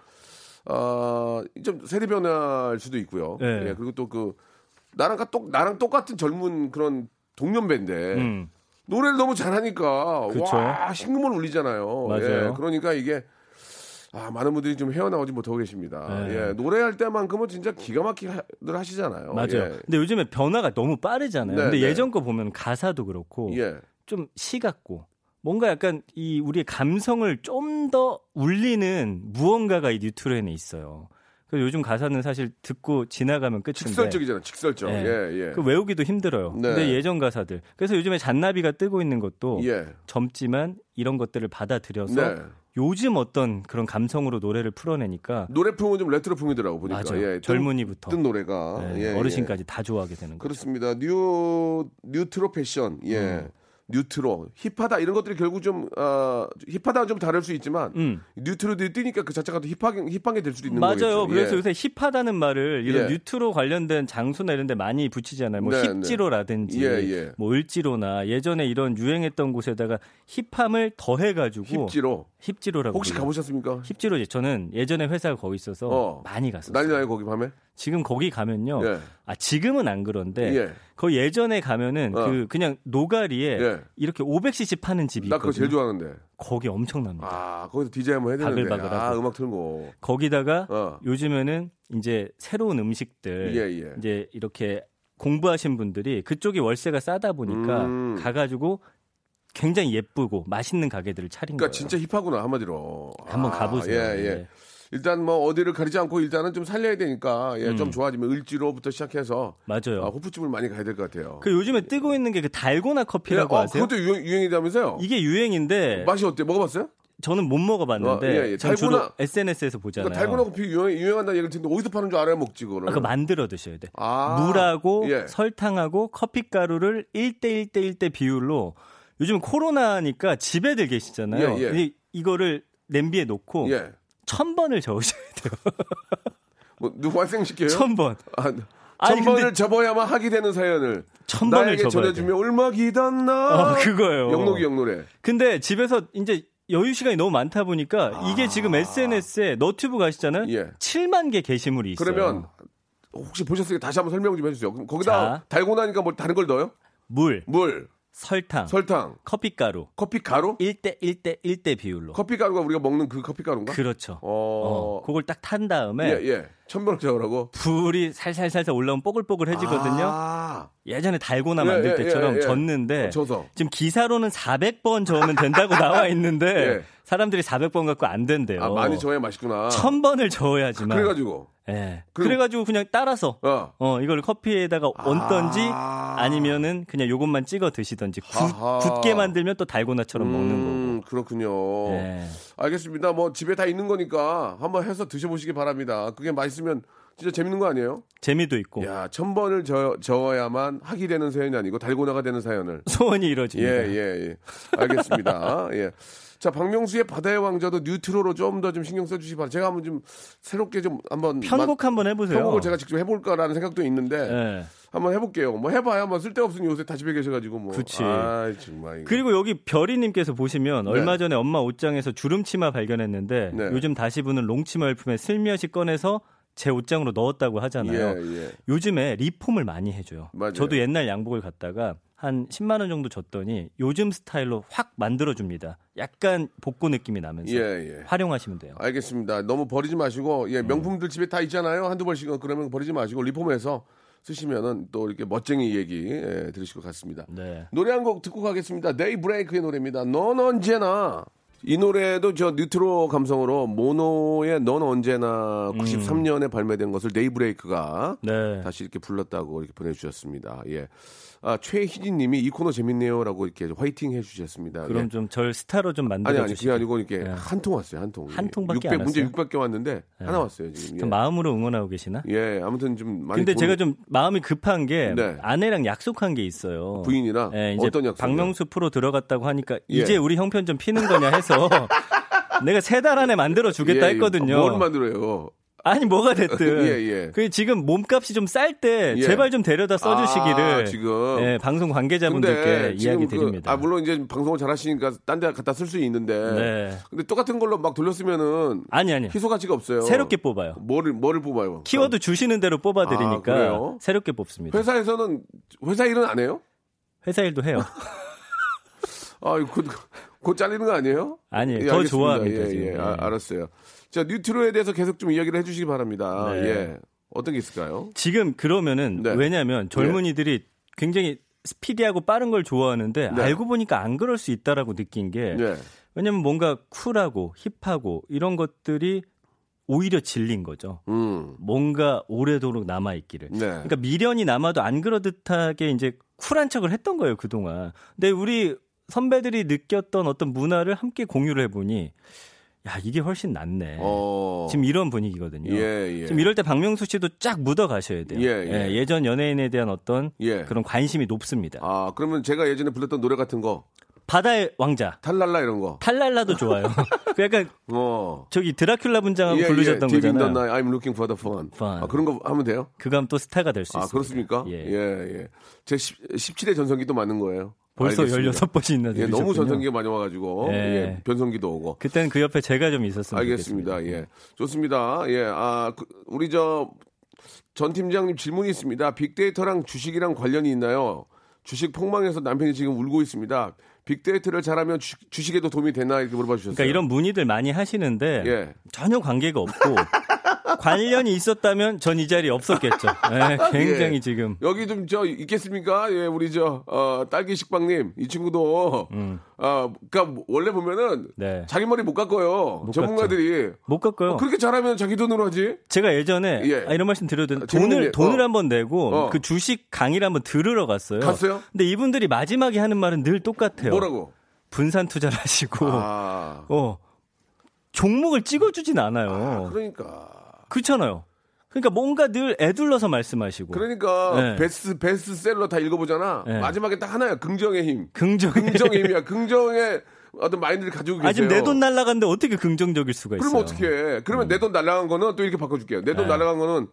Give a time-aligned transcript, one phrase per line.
[0.72, 3.38] 아, 좀 세대 변화일 수도 있고요.
[3.42, 3.70] 예.
[3.70, 4.36] 예, 그리고 또 그,
[4.96, 8.50] 나랑, 가- 똑, 나랑 똑같은 젊은 그런 동년배인데, 음,
[8.86, 10.56] 노래를 너무 잘하니까, 그쵸.
[10.56, 12.08] 와, 심금을 울리잖아요.
[12.08, 12.24] 맞아요.
[12.50, 13.24] 예, 그러니까 이게,
[14.12, 16.08] 아, 많은 분들이 좀 헤어나오지 못하고 계십니다.
[16.30, 16.50] 예.
[16.50, 19.34] 예, 노래할 때만큼은 진짜 기가 막히게 늘 하시잖아요.
[19.34, 19.50] 맞아요.
[19.54, 19.80] 예.
[19.86, 21.56] 근데 요즘에 변화가 너무 빠르잖아요.
[21.58, 21.84] 네, 근데 네.
[21.86, 23.76] 예전 거 보면 가사도 그렇고 예.
[24.08, 25.06] 좀 시 같고
[25.42, 31.08] 뭔가 약간 이 우리의 감성을 좀 더 울리는 무언가가 이 뉴트로에는 있어요.
[31.48, 34.90] 그래서 요즘 가사는 사실 듣고 지나가면 끝인데 직설적이잖아, 직설적.
[34.92, 34.94] 예.
[34.94, 35.52] 예, 예.
[35.56, 36.54] 그 외우기도 힘들어요.
[36.56, 36.62] 네.
[36.62, 37.62] 근데 예전 가사들.
[37.76, 39.88] 그래서 요즘에 잔나비가 뜨고 있는 것도 예.
[40.06, 42.42] 젊지만 이런 것들을 받아들여서 네.
[42.78, 47.02] 요즘 어떤 그런 감성으로 노래를 풀어내니까 노래풍은 좀 레트로풍이더라고 보니까.
[47.02, 47.24] 맞아요.
[47.26, 50.38] 예, 젊은이부터 뜬 노래가 네, 예, 어르신까지 다 좋아하게 되는 예.
[50.38, 50.44] 거죠.
[50.44, 50.94] 그렇습니다.
[50.94, 53.50] 뉴 뉴트로 패션, 예, 음.
[53.90, 58.22] 뉴트로 힙하다 이런 것들이 결국 좀 어, 힙하다는 좀 다를 수 있지만 음.
[58.36, 60.98] 뉴트로들이 뜨니까 그 자체가 또 힙하게 힙하게 될 수도 있는 맞아요.
[60.98, 61.28] 거겠죠.
[61.28, 61.58] 그래서 예.
[61.58, 63.14] 요새 힙하다는 말을 이런 예.
[63.14, 65.62] 뉴트로 관련된 장소나 이런 데 많이 붙이잖아요.
[65.62, 66.86] 뭐 네, 힙지로라든지 네.
[66.86, 67.32] 예, 예.
[67.38, 73.22] 뭐 을지로나 예전에 이런 유행했던 곳에다가 힙함을 더해 가지고 힙지로 힙지로라고 혹시 불러요.
[73.24, 73.82] 가보셨습니까?
[73.84, 76.22] 힙지로 저는 예전에 회사가 거기 있어서 어.
[76.24, 76.74] 많이 갔었어요.
[76.74, 77.52] 난리 나요 거기 밤에?
[77.76, 78.82] 지금 거기 가면요.
[78.86, 79.00] 예.
[79.26, 80.74] 아 지금은 안 그런데 예.
[80.96, 82.26] 거의 예전에 가면은 어.
[82.26, 83.82] 그 그냥 노가리에 예.
[83.96, 85.68] 이렇게 500cc 파는 집이 나 그거 있거든요.
[85.68, 86.14] 제일 좋아하는데.
[86.38, 87.28] 거기 엄청납니다.
[87.30, 88.70] 아 거기서 디제이 한번 해야 되는데.
[88.70, 89.16] 바글바글하고.
[89.16, 89.94] 아 음악 틀고.
[90.02, 91.00] 거기다가 어.
[91.06, 93.94] 요즘에는 이제 새로운 음식들 예, 예.
[93.98, 94.82] 이제 이렇게
[95.18, 98.16] 공부하신 분들이 그쪽이 월세가 싸다 보니까 음.
[98.22, 98.80] 가가지고
[99.54, 101.90] 굉장히 예쁘고 맛있는 가게들을 차린 그러니까 거예요.
[101.90, 103.14] 진짜 힙하구나 한마디로.
[103.26, 104.00] 한번 아, 가보세요.
[104.00, 104.30] 예, 예.
[104.36, 104.48] 네.
[104.92, 107.78] 일단 뭐 어디를 가리지 않고 일단은 좀 살려야 되니까 예, 음.
[107.78, 110.04] 좀 좋아지면 을지로부터 시작해서 맞아요.
[110.04, 111.40] 아, 호프집을 많이 가야 될 것 같아요.
[111.42, 113.84] 그 요즘에 뜨고 있는 게 그 달고나 커피라고 어, 아세요?
[113.84, 114.98] 그것도 유행, 유행이다면서요?
[115.02, 116.44] 이게 유행인데 맛이 어때?
[116.44, 116.90] 먹어봤어요?
[117.22, 118.56] 저는 못 먹어봤는데 어, 예, 예.
[118.58, 120.10] 달고나- SNS에서 보잖아요.
[120.10, 122.88] 그러니까 달고나 커피 유행, 유행한다는 얘기를 듣는데 어디서 파는 줄 알아야 먹지 그거를.
[122.88, 123.90] 아, 그거 만들어 드셔야 돼.
[123.94, 125.28] 아, 물하고 예.
[125.28, 128.74] 설탕하고 커피 가루를 1대 1대 1대 비율로
[129.22, 131.58] 요즘 코로나니까 집에들 계시잖아요.
[131.60, 131.92] 예, 예.
[132.14, 133.92] 이거를 냄비에 놓고 예.
[134.26, 135.52] 천 번을 저으셔야 돼요.
[136.80, 137.68] 뭐 누구 환생시켜요?
[137.70, 138.16] 천 번.
[138.38, 138.52] 아,
[139.08, 144.32] 천 번을 접어야만 하게 되는 사연을 천 번을 나에게 전해주면 얼마 기다나 어, 그거예요.
[144.32, 150.44] 영록이 영노래 근데 집에서 이제 여유 시간이 너무 많다 보니까 이게 지금 SNS에 너튜브 가시잖아요.
[150.44, 150.48] 아.
[150.50, 150.72] 예.
[150.80, 152.14] 7만 개 게시물이 있어요.
[152.14, 152.46] 그러면
[153.14, 153.80] 혹시 보셨어요?
[153.80, 154.72] 다시 한번 설명 좀 해주세요.
[154.72, 155.44] 그럼 거기다 자.
[155.48, 156.72] 달고 나니까 뭐 다른 걸 넣어요?
[157.08, 157.88] 물, 물,
[158.20, 160.58] 설탕, 설탕, 커피 가루 커피 가루?
[160.58, 162.12] 1대 1대 1대 비율로.
[162.12, 163.72] 커피 가루가 우리가 먹는 그 커피 가루인가?
[163.74, 164.20] 그렇죠.
[164.22, 166.46] 어, 어, 그걸 딱 탄 다음에 예, 예.
[166.68, 167.50] 저으라고.
[167.52, 170.04] 불이 살살살살 올라오면 뽀글뽀글해지거든요.
[170.04, 172.42] 아, 예전에 달고나 예, 만들 예, 때처럼 예, 예.
[172.42, 173.46] 졌는데 져서.
[173.56, 176.84] 지금 기사로는 400번 저으면 된다고 나와 있는데 예.
[177.06, 178.62] 사람들이 400번 갖고 안 된대요.
[178.64, 179.70] 아, 많이 저어야 맛있구나.
[179.70, 180.96] 1000번을 저어야지만.
[180.98, 181.48] 그래가지고.
[181.70, 182.04] 예.
[182.14, 183.74] 그- 그래가지고 그냥 따라서 어.
[183.80, 186.16] 어, 이걸 커피에다가 얹던지 아.
[186.18, 188.30] 아니면은 그냥 요것만 찍어 드시던지 굳.
[188.82, 190.60] 굳게 만들면 또 달고나처럼 먹는 거고.
[190.70, 191.92] 음, 그렇군요.
[191.94, 192.26] 예.
[192.58, 193.14] 알겠습니다.
[193.14, 196.12] 뭐 집에 다 있는 거니까 한번 해서 드셔보시기 바랍니다.
[196.16, 196.82] 그게 맛있으면
[197.18, 198.04] 진짜 재밌는 거 아니에요?
[198.22, 202.82] 재미도 있고 야, 천 번을 저, 저어야만 하기 되는 사연이 아니고 달고나가 되는 사연을.
[202.88, 203.72] 소원이 예, 이루어집니다.
[203.90, 203.96] 예,
[204.30, 204.36] 예.
[204.78, 205.68] 알겠습니다.
[205.76, 205.92] 예.
[206.40, 209.54] 자, 박명수의 바다의 왕자도 뉴트로로 좀더좀 신경 써주시기 바랍니다.
[209.54, 210.02] 제가 한번 좀
[210.42, 211.42] 새롭게 좀 한번.
[211.42, 212.40] 편곡 한번 해보세요.
[212.40, 214.18] 편곡을 제가 직접 해볼까라는 생각도 있는데.
[214.18, 214.64] 예.
[214.92, 215.54] 한번 해볼게요.
[215.54, 217.74] 뭐 해봐야 뭐 쓸데없으니 요새 다 집에 계셔가지고 뭐.
[217.74, 218.04] 그치.
[218.04, 219.02] 아 정말.
[219.02, 219.06] 이거.
[219.08, 223.64] 그리고 여기 별이님께서 보시면 얼마 전에 엄마 옷장에서 주름치마 발견했는데 네.
[223.72, 226.22] 요즘 다시 부는 롱치마 열품에 슬며시 꺼내서
[226.56, 228.16] 제 옷장으로 넣었다고 하잖아요.
[228.18, 228.52] 예, 예.
[228.68, 230.30] 요즘에 리폼을 많이 해줘요.
[230.34, 230.54] 맞아요.
[230.54, 235.78] 저도 옛날 양복을 갖다가 한 10만 원 정도 줬더니 요즘 스타일로 확 만들어 줍니다.
[235.98, 238.04] 약간 복고 느낌이 나면서 예, 예.
[238.06, 238.76] 활용하시면 돼요.
[238.78, 239.44] 알겠습니다.
[239.44, 240.52] 너무 버리지 마시고 음.
[240.52, 241.86] 예 명품들 집에 다 있잖아요.
[241.86, 243.86] 한두 번씩은 그러면 버리지 마시고 리폼해서
[244.24, 247.26] 쓰시면은 또 이렇게 멋쟁이 얘기 예, 들으실 것 같습니다.
[247.30, 247.66] 네.
[247.72, 248.94] 노래 한 곡 듣고 가겠습니다.
[248.98, 250.04] 데이 브레이크의 노래입니다.
[250.04, 251.24] 넌 언제나.
[251.64, 258.28] 이 노래도 저 뉴트로 감성으로 모노의 넌 언제나 93년에 발매된 것을 데이브레이크가 음.
[258.28, 258.62] 네.
[258.62, 260.64] 다시 이렇게 불렀다고 이렇게 보내주셨습니다.
[260.68, 260.88] 예.
[261.42, 264.88] 아, 최희진 님이 이 코너 재밌네요라고 이렇게 화이팅 해주셨습니다.
[264.88, 265.08] 그럼 예.
[265.08, 266.70] 좀절 스타로 좀 만들어 아니, 아니, 그게.
[266.72, 267.34] 아니고 이렇게 예.
[267.38, 268.28] 한통 왔어요, 한 통.
[268.30, 269.32] 한 통밖에 600, 안 문제 왔어요?
[269.48, 270.96] 600개 왔는데 하나 왔어요, 지금.
[270.98, 271.00] 예.
[271.00, 272.24] 좀 마음으로 응원하고 계시나?
[272.28, 273.40] 예, 아무튼 좀 많이.
[273.40, 275.38] 근데 본 제가 좀 마음이 급한 게 네.
[275.42, 277.02] 아내랑 약속한 게 있어요.
[277.04, 278.18] 부인이랑 예, 이제 어떤 약속?
[278.22, 279.80] 박명수 프로 들어갔다고 하니까 예.
[279.88, 281.70] 이제 우리 형편 좀 피는 거냐 해서
[282.66, 284.58] 내가 세 달 안에 만들어 주겠다 했거든요.
[284.60, 285.50] 뭘 만들어요?
[285.84, 286.84] 아니 뭐가 됐든.
[286.86, 287.32] 예, 예.
[287.34, 289.22] 그 지금 몸값이 좀 쌀때 예.
[289.22, 291.38] 제발 좀 데려다 써주시기를 아, 지금.
[291.40, 293.72] 예, 방송 관계자분들께 지금 이야기 그- 드립니다.
[293.72, 296.34] 아, 물론 이제 방송을 잘 하시니까 딴 데 갖다 쓸 수 있는데.
[296.54, 296.98] 네.
[297.10, 300.02] 근데 똑같은 걸로 막 돌렸으면은 아니 아니 희소 가치가 없어요.
[300.02, 300.76] 새롭게 뽑아요.
[300.80, 301.84] 뭐를 뭐를 뽑아요?
[301.84, 303.98] 키워드 주시는 대로 아, 뽑아드리니까 그래요?
[304.02, 304.78] 새롭게 뽑습니다.
[304.78, 305.42] 회사, 회사에서는
[305.86, 306.62] 회사 일은 안 해요?
[307.26, 307.80] 일도 해요.
[309.42, 309.86] 아, 곧,
[310.42, 311.38] 곧 잘리는 거 아니에요?
[311.50, 311.80] 아니에요.
[311.82, 312.10] 예, 더 알겠습니다.
[312.10, 312.88] 좋아합니다, 예.
[312.94, 313.26] 예, 아, 예.
[313.26, 313.68] 알았어요.
[314.12, 316.52] 자, 뉴트로에 대해서 계속 좀 이야기를 해주시기 바랍니다.
[316.54, 316.64] 네.
[316.64, 316.98] 예.
[317.30, 318.10] 어떤 게 있을까요?
[318.16, 319.34] 지금 그러면은 네.
[319.34, 320.66] 왜냐하면 젊은이들이
[320.98, 323.42] 굉장히 스피디하고 빠른 걸 좋아하는데 네.
[323.42, 325.76] 알고 보니까 안 그럴 수 있다라고 느낀 게 예.
[326.16, 329.22] 왜냐면 뭔가 쿨하고 힙하고 이런 것들이
[329.86, 331.02] 오히려 질린 거죠.
[331.08, 331.56] 음.
[331.60, 333.50] 뭔가 오래도록 남아 있기를.
[333.52, 333.60] 네.
[333.60, 337.92] 그러니까 미련이 남아도 안 그러듯하게 이제 쿨한 척을 했던 거예요 그 동안.
[338.16, 338.76] 근데 우리
[339.10, 342.14] 선배들이 느꼈던 어떤 문화를 함께 공유를 해보니
[342.90, 343.98] 야 이게 훨씬 낫네.
[344.00, 344.68] 어.
[344.70, 345.72] 지금 이런 분위기거든요.
[345.72, 346.26] 예, 예.
[346.26, 348.42] 지금 이럴 때 박명수 씨도 쫙 묻어 가셔야 돼요.
[348.42, 349.06] 예, 예.
[349.06, 350.64] 전 연예인에 대한 어떤 예.
[350.64, 351.80] 그런 관심이 높습니다.
[351.82, 353.86] 아, 그러면 제가 예전에 불렀던 노래 같은 거,
[354.26, 355.98] 바다의 왕자, 탈랄라 이런 거.
[356.02, 356.84] 탈랄라도 좋아요.
[357.36, 358.46] 그 약간 어.
[358.52, 360.14] 저기 드라큘라 분장하고 예, 부르셨던 예.
[360.16, 360.52] In the 거잖아요.
[360.52, 361.72] night, I'm looking for the fun.
[361.74, 362.04] Fun.
[362.04, 362.88] 아, 그런 거 하면 돼요?
[363.00, 364.12] 하면 또 스타가 될수 아, 있습니다.
[364.12, 364.66] 그렇습니까?
[364.68, 364.86] 예.
[364.86, 365.48] 예, 예.
[365.86, 367.74] 제 10, 17회 전성기도 맞는 거예요.
[368.00, 368.52] 벌써 알겠습니다.
[368.52, 369.54] 16번이나 예, 너무.
[369.54, 370.74] 전성기가 많이 와가지고, 예.
[370.76, 371.98] 예, 변성기도 오고.
[372.00, 373.92] 그때는 그 옆에 제가 좀 있었으면 알겠습니다.
[373.92, 374.18] 좋겠습니다.
[374.18, 374.26] 예.
[374.56, 375.24] 좋습니다.
[375.28, 375.46] 예.
[375.54, 376.90] 아, 그, 우리 저,
[377.76, 379.12] 전 팀장님 질문이 있습니다.
[379.16, 381.26] 빅데이터랑 주식이랑 관련이 있나요?
[381.64, 383.76] 주식 폭망해서 남편이 지금 울고 있습니다.
[384.06, 386.76] 빅데이터를 잘하면 주, 주식에도 도움이 되나 이렇게 물어봐 주셨어요.
[386.76, 388.74] 그러니까 이런 문의들 많이 하시는데 예.
[388.92, 389.96] 전혀 관계가 없고
[390.80, 393.08] 관련이 있었다면 전 이 자리에 없었겠죠.
[393.32, 394.20] 예, 굉장히 예.
[394.20, 396.12] 지금 여기 좀 저 있겠습니까?
[396.12, 399.08] 예, 우리 저 어, 딸기 식빵님 이 친구도
[399.58, 401.66] 아, 그러니까 원래 보면은 네.
[401.68, 402.84] 자기 머리 못 깎아요.
[402.86, 404.38] 못 전문가들이 못 깎아요.
[404.38, 405.78] 그렇게 잘하면 자기 돈으로 하지.
[405.90, 406.86] 제가 예전에 예.
[406.88, 407.66] 아, 이런 말씀 드려도 아, 돼.
[407.68, 408.12] 재밌는 돈을 일.
[408.12, 408.44] 돈을 어.
[408.44, 409.30] 한번 내고 어.
[409.30, 411.20] 그 주식 강의를 한번 들으러 갔어요.
[411.20, 411.62] 갔어요?
[411.72, 413.90] 근데 이분들이 마지막에 하는 말은 늘 똑같아요.
[413.92, 414.32] 뭐라고?
[414.70, 416.98] 분산 투자를 하시고 아, 어
[417.92, 419.30] 종목을 찍어주진 않아요.
[419.32, 420.30] 아, 그러니까.
[420.70, 421.26] 그렇잖아요.
[421.70, 424.56] 그러니까 뭔가 늘 애둘러서 말씀하시고 그러니까 네.
[424.56, 426.44] 베스트 베스트셀러 다 읽어보잖아.
[426.48, 426.60] 네.
[426.60, 427.36] 마지막에 딱 하나야.
[427.36, 428.08] 긍정의 힘.
[428.12, 429.24] 긍정 긍정의 힘이야.
[429.24, 430.02] 긍정의
[430.40, 431.30] 어떤 마인드를 가지고 계세요.
[431.30, 433.50] 아 지금 내돈 날라갔는데 어떻게 긍정적일 수가 있어요?
[433.50, 434.22] 그러면 어떻게 해?
[434.24, 436.02] 그러면 내돈 날라간 거는 또 이렇게 바꿔줄게요.
[436.02, 436.28] 내돈 네.
[436.28, 436.88] 날라간 거는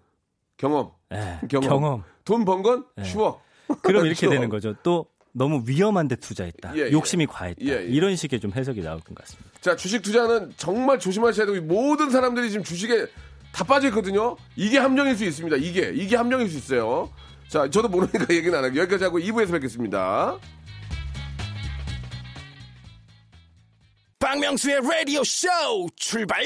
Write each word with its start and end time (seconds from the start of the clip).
경험. 0.58 0.90
예, 1.12 1.38
경험. 1.48 1.68
경험. 1.68 2.04
돈 2.24 2.44
번 2.44 2.62
건 2.62 2.84
추억. 3.04 3.42
그럼 3.82 4.04
이렇게 4.04 4.20
추억. 4.20 4.30
되는 4.32 4.48
거죠. 4.50 4.74
또 4.82 5.06
너무 5.32 5.62
위험한데 5.66 6.16
투자했다. 6.16 6.76
예, 6.76 6.86
예. 6.88 6.92
욕심이 6.92 7.26
과했다. 7.26 7.64
예, 7.64 7.70
예. 7.82 7.84
이런 7.84 8.14
식의 8.16 8.40
좀 8.40 8.52
해석이 8.52 8.82
나올 8.82 9.00
것 9.00 9.14
같습니다. 9.14 9.50
자, 9.60 9.76
주식 9.76 10.02
투자는 10.02 10.52
정말 10.56 10.98
조심하셔야 10.98 11.46
되고 11.46 11.64
모든 11.66 12.10
사람들이 12.10 12.50
지금 12.50 12.64
주식에 12.64 13.06
다 13.56 13.64
빠져 13.64 13.88
있거든요. 13.88 14.36
이게 14.54 14.76
함정일 14.76 15.16
수 15.16 15.24
있습니다. 15.24 15.56
이게 15.56 15.90
이게 15.94 16.14
함정일 16.14 16.50
수 16.50 16.58
있어요. 16.58 17.10
자, 17.48 17.70
저도 17.70 17.88
모르니까 17.88 18.26
얘기는 18.34 18.54
안 18.54 18.62
하고 18.62 18.76
여기까지 18.76 19.04
하고 19.04 19.18
2부에서 19.18 19.52
뵙겠습니다. 19.52 20.36
박명수의 24.18 24.82
라디오 24.82 25.24
쇼 25.24 25.48
출발 25.96 26.44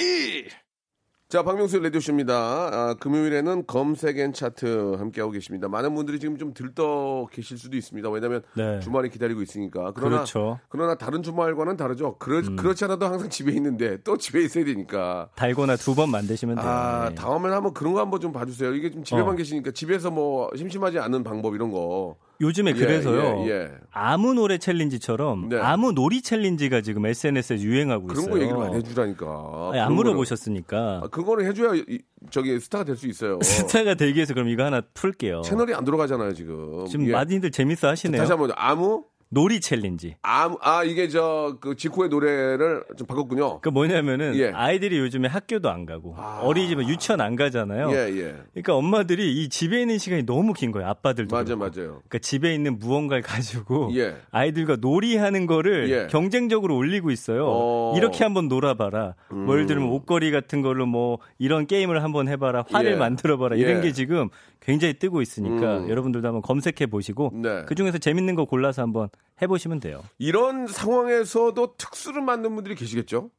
자, 1.30 1.44
박명수 1.44 1.78
라디오쇼입니다. 1.78 2.34
아, 2.34 2.94
금요일에는 2.98 3.64
검색앤 3.68 4.32
차트 4.32 4.96
함께하고 4.98 5.30
계십니다. 5.30 5.68
많은 5.68 5.94
분들이 5.94 6.18
지금 6.18 6.36
좀 6.36 6.52
들떠 6.52 7.28
계실 7.30 7.56
수도 7.56 7.76
있습니다. 7.76 8.10
왜냐면 8.10 8.42
네. 8.56 8.80
주말이 8.80 9.10
기다리고 9.10 9.40
있으니까. 9.40 9.92
그러나, 9.94 10.16
그렇죠. 10.16 10.58
음. 10.60 10.66
그러나 10.68 10.96
다른 10.96 11.22
주말과는 11.22 11.76
다르죠. 11.76 12.16
그렇, 12.18 12.42
그렇지 12.56 12.84
않아도 12.86 13.06
항상 13.06 13.28
집에 13.30 13.52
있는데 13.52 13.98
또 14.02 14.16
집에 14.16 14.42
있어야 14.42 14.64
되니까. 14.64 15.28
달고나 15.36 15.76
두 15.76 15.94
번 15.94 16.10
만드시면 16.10 16.56
돼요. 16.56 16.66
아, 16.68 17.08
네. 17.10 17.14
다음에 17.14 17.48
한번 17.50 17.74
그런 17.74 17.92
거 17.94 18.00
한번 18.00 18.18
좀 18.20 18.32
봐주세요. 18.32 18.74
이게 18.74 18.90
좀 18.90 19.04
집에만 19.04 19.28
어. 19.28 19.36
계시니까 19.36 19.70
집에서 19.70 20.10
뭐 20.10 20.50
심심하지 20.56 20.98
않은 20.98 21.22
방법 21.22 21.54
이런 21.54 21.70
거. 21.70 22.16
요즘에 22.40 22.70
예, 22.70 22.74
그래서요. 22.74 23.44
예, 23.46 23.50
예. 23.50 23.70
아무 23.90 24.32
노래 24.34 24.56
challenge처럼 24.58 25.48
네. 25.50 25.58
아무 25.58 25.92
놀이 25.92 26.22
challenge가 26.22 26.80
지금 26.80 27.04
SNS에 27.06 27.60
유행하고 27.60 28.06
그런 28.06 28.22
있어요. 28.22 28.34
거 28.34 28.40
얘기를 28.40 28.58
많이 28.58 28.76
해주라니까. 28.76 29.26
아니, 29.72 29.80
안 29.80 29.88
그런 29.88 29.96
물어보셨으니까. 29.96 31.00
아, 31.04 31.08
그거는 31.08 31.44
해줘야 31.46 31.74
이- 31.74 31.98
저기 32.30 32.58
스타가 32.58 32.84
될 32.84 32.96
수 32.96 33.06
있어요. 33.08 33.38
스타가 33.42 33.94
되기 33.94 34.14
위해서 34.14 34.32
그럼 34.34 34.48
이거 34.48 34.64
하나 34.64 34.80
풀게요. 34.94 35.42
채널이 35.42 35.74
안 35.74 35.84
돌아가잖아요, 35.84 36.32
지금. 36.34 36.86
지금 36.86 37.06
예. 37.08 37.12
많이들 37.12 37.50
재밌어 37.50 37.88
하시네요. 37.88 38.20
다시 38.20 38.32
한번 38.32 38.52
아무 38.56 39.04
놀이 39.32 39.60
challenge. 39.60 40.16
아무 40.22 40.58
아 40.60 40.82
이게 40.82 41.08
저 41.08 41.56
그 41.60 41.76
지코의 41.76 42.08
노래를 42.08 42.84
좀 42.96 43.06
바꿨군요. 43.06 43.60
그 43.60 43.68
뭐냐면은 43.68 44.34
예. 44.36 44.50
아이들이 44.50 44.98
요즘에 44.98 45.28
학교도 45.28 45.70
안 45.70 45.86
가고 45.86 46.14
아. 46.18 46.40
어린이집은 46.42 46.88
유치원 46.88 47.20
안 47.20 47.36
가잖아요. 47.36 47.90
예, 47.92 47.96
예. 48.16 48.36
그러니까 48.52 48.74
엄마들이 48.74 49.32
이 49.42 49.48
집에 49.48 49.80
있는 49.80 49.98
시간이 49.98 50.24
너무 50.26 50.52
긴 50.52 50.72
거예요. 50.72 50.88
아빠들도. 50.88 51.34
맞아, 51.34 51.54
그렇고. 51.54 51.60
맞아요. 51.76 51.88
그러니까 52.08 52.18
집에 52.18 52.54
있는 52.54 52.78
무언가를 52.78 53.22
가지고 53.22 53.90
예. 53.94 54.16
아이들과 54.30 54.76
놀이하는 54.80 55.46
거를 55.46 55.90
예. 55.90 56.06
경쟁적으로 56.10 56.76
올리고 56.76 57.10
있어요. 57.10 57.46
어. 57.46 57.92
음. 57.92 57.96
이렇게 57.96 58.24
한번 58.24 58.48
놀아봐라. 58.48 59.14
뭐 59.30 59.54
예를 59.54 59.66
들면 59.66 59.88
옷걸이 59.90 60.30
같은 60.30 60.62
걸로 60.62 60.86
뭐 60.86 61.18
이런 61.38 61.66
게임을 61.66 62.02
한번 62.02 62.28
해봐라. 62.28 62.64
화를 62.70 62.92
예. 62.92 62.96
만들어봐라. 62.96 63.56
이런 63.56 63.78
예. 63.78 63.80
게 63.82 63.92
지금 63.92 64.28
굉장히 64.60 64.94
뜨고 64.94 65.22
있으니까 65.22 65.78
음. 65.78 65.88
여러분들도 65.88 66.26
한번 66.26 66.42
검색해 66.42 66.86
보시고 66.86 67.32
네. 67.34 67.64
그 67.66 67.74
중에서 67.74 67.98
재밌는 67.98 68.34
거 68.34 68.44
골라서 68.44 68.82
한번 68.82 69.08
해보시면 69.42 69.80
돼요. 69.80 70.02
이런 70.18 70.66
상황에서도 70.66 71.74
특수를 71.78 72.20
만든 72.22 72.54
분들이 72.54 72.74
계시겠죠? 72.74 73.30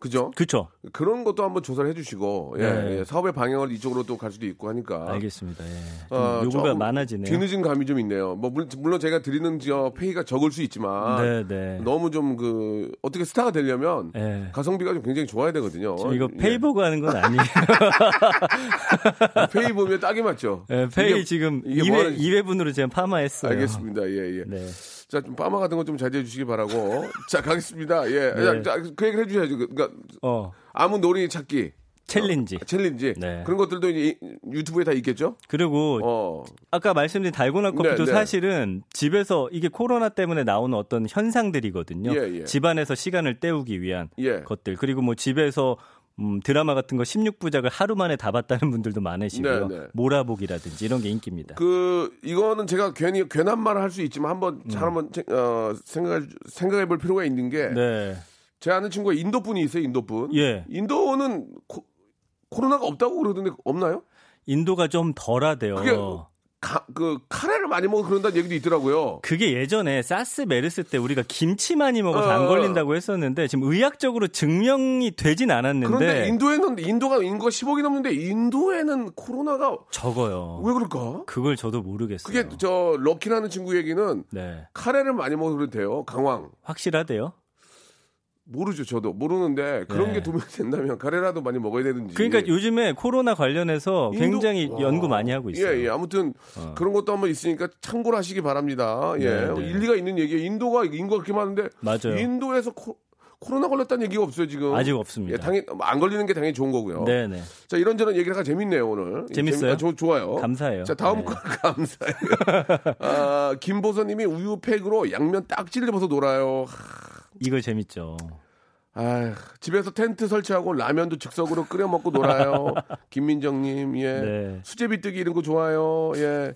그죠? 0.00 0.32
그렇죠. 0.36 0.68
그런 0.92 1.24
것도 1.24 1.44
한번 1.44 1.62
조사를 1.62 1.88
해주시고 1.88 2.56
예, 2.58 2.62
네. 2.62 2.98
예, 2.98 3.04
사업의 3.04 3.32
방향을 3.32 3.72
이쪽으로 3.72 4.02
또 4.02 4.18
갈 4.18 4.32
수도 4.32 4.44
있고 4.44 4.68
하니까 4.68 5.06
알겠습니다. 5.12 5.64
예. 5.64 5.68
좀 6.10 6.18
어, 6.18 6.40
요구가 6.44 6.74
많아지네요. 6.74 7.24
뒤늦은 7.24 7.62
감이 7.62 7.86
좀 7.86 7.98
있네요. 8.00 8.34
뭐 8.34 8.50
물론, 8.50 9.00
제가 9.00 9.22
드리는 9.22 9.58
저 9.60 9.94
페이가 9.96 10.24
적을 10.24 10.50
수 10.52 10.60
있지만 10.62 11.22
네, 11.22 11.46
네. 11.46 11.80
너무 11.84 12.10
좀 12.10 12.36
그 12.36 12.90
어떻게 13.00 13.24
스타가 13.24 13.50
되려면 13.50 14.12
예. 14.16 14.50
가성비가 14.52 14.92
좀 14.92 15.02
굉장히 15.02 15.26
좋아야 15.26 15.52
되거든요. 15.52 15.94
이거 16.12 16.28
예. 16.34 16.36
페이 16.36 16.58
보고 16.58 16.82
하는 16.82 17.00
건 17.00 17.16
아니에요. 17.16 17.42
페이 19.52 19.72
보면 19.72 20.00
딱이 20.00 20.20
맞죠. 20.22 20.66
예, 20.70 20.86
페이 20.94 21.12
이게- 21.12 21.24
지금 21.24 21.62
이게 21.64 21.80
2회, 21.82 21.88
뭐 21.88 21.98
하는- 22.02 22.18
2회분으로 22.18 22.74
지금 22.74 22.88
파마했어요. 22.90 23.52
알겠습니다. 23.52 24.02
예, 24.10 24.40
예. 24.40 24.44
네. 25.04 25.08
자, 25.08 25.20
좀 25.20 25.36
파마 25.36 25.58
같은 25.58 25.76
거 25.76 25.84
좀 25.84 25.96
자제해 25.96 26.24
주시기 26.24 26.44
바라고. 26.44 26.72
자, 27.30 27.42
가겠습니다. 27.42 28.10
예. 28.10 28.32
네. 28.34 28.62
자, 28.62 28.76
그 28.96 29.06
얘기를 29.06 29.24
해 29.24 29.28
주셔야죠. 29.28 29.58
그- 29.58 29.68
그러니까 29.68 29.96
어, 30.22 30.52
아무 30.72 30.98
놀이 30.98 31.28
찾기, 31.28 31.72
challenge. 32.06 32.58
challenge 32.66 33.14
네. 33.16 33.42
그런 33.44 33.56
것들도 33.58 33.88
이제 33.90 34.16
이- 34.20 34.36
유튜브에 34.52 34.84
다 34.84 34.92
있겠죠. 34.92 35.36
그리고 35.48 36.00
어, 36.02 36.44
아까 36.70 36.92
말씀드린 36.94 37.32
달고나 37.32 37.70
커피도 37.72 37.96
네, 37.96 38.04
네. 38.04 38.12
사실은 38.12 38.82
집에서 38.92 39.48
이게 39.52 39.68
코로나 39.68 40.08
때문에 40.10 40.44
나오는 40.44 40.76
어떤 40.76 41.06
현상들이거든요. 41.08 42.12
예, 42.14 42.40
예. 42.40 42.44
집안에서 42.44 42.94
시간을 42.94 43.40
때우기 43.40 43.80
위한 43.82 44.08
예. 44.18 44.40
것들. 44.40 44.76
그리고 44.76 45.00
뭐 45.02 45.14
집에서 45.14 45.76
음, 46.20 46.38
드라마 46.40 46.74
같은 46.74 46.96
거 46.96 47.02
16부작을 47.02 47.68
하루 47.72 47.96
만에 47.96 48.14
다 48.16 48.30
봤다는 48.30 48.70
분들도 48.70 49.00
많으시고요. 49.00 49.66
네, 49.68 49.78
네. 49.80 49.86
몰아보기라든지 49.94 50.84
이런 50.84 51.00
게 51.02 51.08
인기입니다. 51.08 51.56
그 51.56 52.16
이거는 52.22 52.66
제가 52.68 52.92
괜히 52.92 53.28
괜한 53.28 53.60
말을 53.60 53.80
할 53.82 53.90
수 53.90 54.00
있지만 54.02 54.30
한번 54.30 54.62
음. 54.64 54.68
잘 54.70 54.84
한번 54.84 55.10
체- 55.12 55.24
어, 55.28 55.74
생각 55.84 56.22
생각해 56.48 56.86
볼 56.86 56.98
필요가 56.98 57.24
있는 57.24 57.50
게제 57.50 57.74
네. 57.74 58.16
아는 58.70 58.90
친구가 58.90 59.14
인도 59.14 59.40
분이 59.42 59.60
있어요. 59.62 59.82
인도 59.82 60.06
분. 60.06 60.32
예. 60.34 60.64
인도는 60.68 61.48
코, 61.66 61.84
코로나가 62.48 62.86
없다고 62.86 63.18
그러던데 63.18 63.50
없나요? 63.64 64.02
인도가 64.46 64.88
좀 64.88 65.12
덜하대요. 65.16 65.74
그게 65.74 65.90
가, 66.64 66.82
그 66.94 67.18
카레를 67.28 67.68
많이 67.68 67.86
먹어 67.86 68.08
그런다는 68.08 68.38
얘기도 68.38 68.54
있더라고요. 68.54 69.20
그게 69.20 69.52
예전에 69.52 70.00
사스 70.00 70.42
메르스 70.42 70.82
때 70.84 70.96
우리가 70.96 71.22
김치 71.28 71.76
많이 71.76 72.02
먹어서 72.02 72.30
안 72.30 72.44
어. 72.44 72.46
걸린다고 72.48 72.96
했었는데 72.96 73.48
지금 73.48 73.70
의학적으로 73.70 74.28
증명이 74.28 75.10
되진 75.14 75.50
않았는데 75.50 75.86
그런데 75.86 76.28
인도에는 76.28 76.78
인도가 76.78 77.18
인구가 77.18 77.50
10억이 77.50 77.82
넘는데 77.82 78.14
인도에는 78.14 79.12
코로나가 79.12 79.76
적어요. 79.90 80.62
왜 80.64 80.72
그럴까? 80.72 81.24
그걸 81.26 81.56
저도 81.56 81.82
모르겠어요. 81.82 82.32
그게 82.32 82.56
저 82.58 82.96
럭키라는 82.98 83.50
친구 83.50 83.76
얘기는 83.76 84.24
네. 84.30 84.66
카레를 84.72 85.12
많이 85.12 85.36
먹어서 85.36 85.56
그렇대요. 85.56 86.04
강황. 86.04 86.50
확실하대요? 86.62 87.34
모르죠, 88.46 88.84
저도 88.84 89.12
모르는데 89.14 89.84
그런 89.88 90.08
네. 90.08 90.14
게 90.14 90.22
도움이 90.22 90.40
된다면 90.52 90.98
카레라도 90.98 91.40
많이 91.40 91.58
먹어야 91.58 91.82
되는지. 91.82 92.14
그러니까 92.14 92.46
요즘에 92.46 92.92
코로나 92.92 93.34
관련해서 93.34 94.10
인도- 94.12 94.18
굉장히 94.18 94.68
와. 94.70 94.80
연구 94.82 95.08
많이 95.08 95.30
하고 95.30 95.48
있어요. 95.50 95.68
예, 95.78 95.84
예. 95.84 95.88
아무튼 95.88 96.34
어. 96.58 96.74
그런 96.76 96.92
것도 96.92 97.12
한번 97.12 97.30
있으니까 97.30 97.68
참고를 97.80 98.18
하시기 98.18 98.42
바랍니다. 98.42 99.14
예. 99.18 99.30
네, 99.30 99.54
네. 99.54 99.60
일리가 99.70 99.94
있는 99.96 100.18
얘기예요. 100.18 100.44
인도가 100.44 100.84
인구가 100.84 101.22
그렇게 101.22 101.32
많은데 101.32 101.68
맞아요. 101.80 102.18
인도에서 102.18 102.72
코, 102.72 102.98
코로나 103.40 103.66
걸렸다는 103.68 104.04
얘기가 104.04 104.22
없어요, 104.22 104.46
지금. 104.46 104.74
아직 104.74 104.92
없습니다. 104.94 105.34
예, 105.34 105.38
당연 105.38 105.64
안 105.80 105.98
걸리는 105.98 106.24
게 106.26 106.34
당연히 106.34 106.52
좋은 106.52 106.70
거고요. 106.70 107.04
네 107.04 107.26
네. 107.26 107.40
자, 107.66 107.78
이런저런 107.78 108.14
얘기가 108.16 108.42
재밌네요, 108.42 108.88
오늘. 108.88 109.26
재밌어요? 109.32 109.72
아, 109.72 109.76
저, 109.78 109.92
좋아요. 109.94 110.34
감사해요. 110.36 110.84
자, 110.84 110.92
다음 110.94 111.18
네. 111.18 111.24
거 111.24 111.34
감사해요. 111.62 112.94
아, 112.98 113.54
김보선 113.60 114.06
님이 114.08 114.24
우유 114.26 114.58
팩으로 114.60 115.10
양면 115.12 115.44
딱 115.48 115.70
찔러서 115.70 116.06
놀아요. 116.08 116.66
이거 117.40 117.60
재밌죠. 117.60 118.16
아, 118.96 119.34
집에서 119.58 119.90
텐트 119.90 120.28
설치하고 120.28 120.72
라면도 120.72 121.16
즉석으로 121.18 121.64
끓여 121.66 121.88
먹고 121.88 122.10
놀아요. 122.10 122.74
김민정님, 123.10 123.98
예. 123.98 124.20
네. 124.20 124.60
수제비 124.62 125.00
뜨기 125.00 125.18
이런 125.18 125.34
거 125.34 125.42
좋아요. 125.42 126.12
예. 126.16 126.54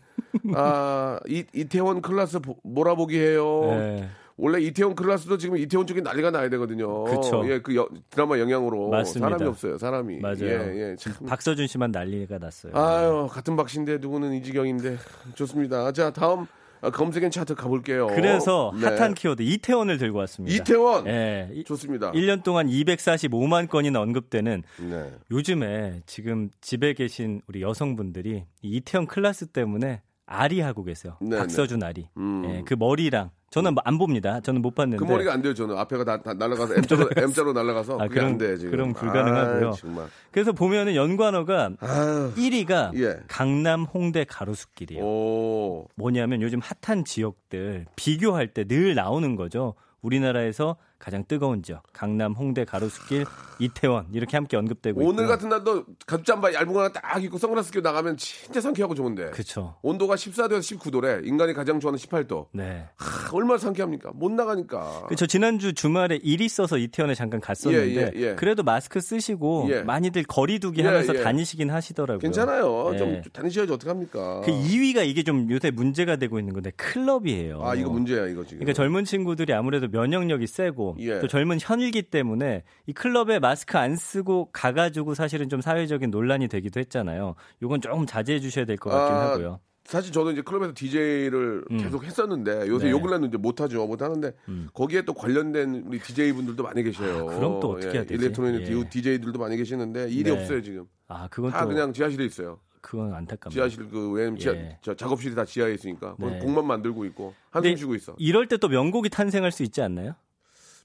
아, 0.54 1.18
이, 1.26 1.44
이태원 1.52 2.00
클라스 2.00 2.38
보- 2.38 2.56
몰아보기 2.62 3.18
해요. 3.18 3.62
네. 3.70 4.08
원래 4.36 4.60
이태원 4.60 4.94
클라스도 4.94 5.36
지금 5.36 5.56
이태원 5.56 5.84
쪽에 5.88 6.00
난리가 6.00 6.30
나야 6.30 6.48
되거든요. 6.50 7.02
그쵸. 7.06 7.42
예, 7.50 7.60
그 7.60 7.74
여- 7.74 7.88
드라마 8.08 8.38
영향으로 8.38 8.88
맞습니다. 8.88 9.30
사람이 9.30 9.48
없어요. 9.48 9.78
사람이. 9.78 10.20
맞아요. 10.20 10.42
예, 10.44 10.90
예. 10.92 10.96
참. 10.96 11.12
박서준 11.26 11.66
씨만 11.66 11.90
난리가 11.90 12.38
났어요. 12.38 12.72
아유, 12.76 13.26
같은 13.28 13.56
박씨인데 13.56 13.98
누구는 13.98 14.34
이지경인데 14.34 14.96
좋습니다. 15.34 15.90
자, 15.90 16.12
다음 16.12 16.46
아, 16.80 16.90
검색엔 16.90 17.30
차트 17.30 17.54
가볼게요. 17.54 18.06
그래서 18.08 18.72
네. 18.78 18.86
핫한 18.86 19.14
키워드 19.14 19.42
이태원을 19.42 19.98
들고 19.98 20.18
왔습니다. 20.20 20.54
이태원 20.56 21.06
예. 21.06 21.50
이- 21.52 21.64
좋습니다. 21.64 22.12
1년 22.12 22.42
동안 22.42 22.68
245만 22.68 23.68
건이나 23.68 24.00
언급되는 24.00 24.62
네. 24.88 25.10
요즘에 25.30 26.00
지금 26.06 26.50
집에 26.60 26.92
계신 26.94 27.40
우리 27.48 27.62
여성분들이 27.62 28.44
이 28.62 28.76
이태원 28.76 29.06
클라스 29.06 29.46
때문에 29.48 30.02
아리 30.26 30.60
하고 30.60 30.84
계세요. 30.84 31.16
네, 31.20 31.38
박서준 31.38 31.82
아리. 31.82 32.08
음. 32.16 32.42
예, 32.44 32.62
그 32.66 32.74
머리랑 32.74 33.30
저는 33.62 33.76
안 33.84 33.98
봅니다. 33.98 34.40
저는 34.40 34.62
못 34.62 34.74
봤는데. 34.74 35.04
그 35.04 35.10
머리가 35.10 35.32
안 35.32 35.42
돼요, 35.42 35.52
저는. 35.54 35.76
앞에가 35.76 36.04
다, 36.04 36.22
다 36.22 36.34
날아가서, 36.34 36.74
M자로, 36.76 37.08
M자로 37.16 37.52
날아가서. 37.52 37.98
아, 38.00 38.08
그럼- 38.08 38.26
안 38.26 38.38
돼, 38.38 38.56
지금. 38.56 38.70
그럼 38.70 38.92
불가능하고요. 38.92 39.70
아. 39.98 40.06
그래서 40.30 40.52
보면은 40.52 40.94
연관어가 40.94 41.70
아유, 41.80 42.32
1위가 42.36 42.98
예. 43.00 43.18
강남 43.28 43.82
홍대 43.84 44.24
가로수길이에요. 44.24 45.02
오. 45.04 45.88
뭐냐면 45.96 46.42
요즘 46.42 46.60
핫한 46.60 47.04
지역들 47.04 47.86
비교할 47.96 48.48
때 48.54 48.64
늘 48.64 48.94
나오는 48.94 49.34
거죠. 49.36 49.74
우리나라에서 50.02 50.76
가장 50.98 51.24
뜨거운 51.26 51.62
지역 51.62 51.82
강남, 51.92 52.32
홍대, 52.32 52.64
가로수길, 52.64 53.24
이태원 53.60 54.08
이렇게 54.12 54.36
함께 54.36 54.56
언급되고 54.56 55.00
오늘 55.00 55.24
있고요. 55.24 55.28
같은 55.28 55.48
날도 55.48 55.84
가죽 56.06 56.26
잠바 56.26 56.52
얇은 56.54 56.72
거 56.72 56.80
하나 56.80 56.92
딱 56.92 57.22
입고 57.22 57.38
선글라스 57.38 57.70
끼고 57.72 57.82
나가면 57.82 58.16
진짜 58.16 58.60
상쾌하고 58.60 58.94
좋은데. 58.94 59.30
그쵸. 59.30 59.76
온도가 59.82 60.16
14도에서 60.16 60.78
19도래. 60.78 61.26
인간이 61.26 61.54
가장 61.54 61.80
좋아하는 61.80 61.98
18도. 61.98 62.46
네. 62.52 62.86
하, 62.96 63.30
얼마나 63.32 63.58
상쾌합니까? 63.58 64.10
못 64.14 64.32
나가니까. 64.32 65.06
그저 65.08 65.26
지난주 65.26 65.72
주말에 65.72 66.18
일 66.22 66.40
있어서 66.40 66.78
이태원에 66.78 67.14
잠깐 67.14 67.40
갔었는데 67.40 67.96
예, 67.96 68.12
예, 68.14 68.30
예. 68.30 68.34
그래도 68.34 68.62
마스크 68.62 69.00
쓰시고 69.00 69.68
예. 69.70 69.82
많이들 69.82 70.24
거리두기 70.24 70.80
예, 70.82 70.86
하면서 70.86 71.14
예. 71.14 71.22
다니시긴 71.22 71.70
하시더라고요. 71.70 72.18
괜찮아요. 72.18 72.90
예. 72.94 72.98
좀 72.98 73.22
다니셔야지 73.32 73.72
어떡합니까? 73.72 74.42
그 74.42 74.50
2위가 74.50 75.06
이게 75.06 75.22
좀 75.22 75.48
요새 75.50 75.70
문제가 75.70 76.16
되고 76.16 76.38
있는 76.38 76.54
건데 76.54 76.70
클럽이에요. 76.76 77.62
아, 77.64 77.74
이거 77.74 77.90
문제야, 77.90 78.26
이거 78.26 78.42
지금. 78.44 78.58
그러니까 78.58 78.72
젊은 78.72 79.04
친구들이 79.04 79.52
아무래도 79.52 79.88
면역력이 79.88 80.46
세고 80.46 80.87
예. 80.98 81.18
또 81.20 81.26
젊은 81.28 81.58
현이기 81.60 82.02
때문에 82.10 82.62
이 82.86 82.92
클럽에 82.92 83.38
마스크 83.38 83.76
안 83.78 83.96
쓰고 83.96 84.50
가가지고 84.52 85.14
사실은 85.14 85.48
좀 85.48 85.60
사회적인 85.60 86.10
논란이 86.10 86.48
되기도 86.48 86.80
했잖아요. 86.80 87.34
요건 87.62 87.80
조금 87.80 88.06
자제해 88.06 88.40
주셔야 88.40 88.64
될 88.64 88.76
것 88.76 88.90
같긴 88.90 89.16
아, 89.16 89.20
하고요. 89.30 89.60
사실 89.84 90.12
저도 90.12 90.32
이제 90.32 90.42
클럽에서 90.42 90.72
DJ를 90.74 91.64
계속 91.78 92.04
했었는데 92.04 92.68
요새 92.68 92.86
네. 92.86 92.92
음. 92.92 92.96
요 92.98 93.00
근래는 93.02 93.28
이제 93.28 93.38
못하죠. 93.38 93.86
못하는데 93.86 94.32
거기에 94.74 95.02
또 95.02 95.14
관련된 95.14 95.84
우리 95.86 95.98
DJ 95.98 96.32
분들도 96.32 96.62
많이 96.62 96.82
계셔요. 96.82 97.30
아, 97.30 97.36
그럼 97.36 97.58
또 97.60 97.70
어떻게 97.70 97.94
해야 97.94 98.04
되지? 98.04 98.14
일렉트로닉 98.14 98.68
예. 98.68 98.88
DJ들도 98.90 99.38
많이 99.38 99.56
계시는데 99.56 100.10
일이 100.10 100.24
네. 100.24 100.30
없어요 100.30 100.60
지금. 100.62 100.84
아 101.06 101.26
그건 101.28 101.52
다 101.52 101.62
또 101.62 101.68
그냥 101.68 101.92
지하실에 101.94 102.24
있어요. 102.26 102.60
그건 102.82 103.12
안타깝네요. 103.14 103.50
지하실 103.68 103.88
그 103.88 104.10
왜냐면 104.12 104.38
지하, 104.38 104.54
예. 104.54 104.78
저 104.82 104.94
작업실이 104.94 105.34
다 105.34 105.44
지하에 105.44 105.72
있으니까 105.74 106.14
거기 106.16 106.32
네. 106.32 106.38
곡만 106.38 106.66
만들고 106.66 107.04
있고 107.06 107.34
한숨 107.50 107.74
쉬고 107.76 107.94
있어. 107.94 108.14
이럴 108.18 108.46
때 108.46 108.58
또 108.58 108.68
명곡이 108.68 109.08
탄생할 109.08 109.50
수 109.52 109.62
있지 109.62 109.80
않나요? 109.82 110.14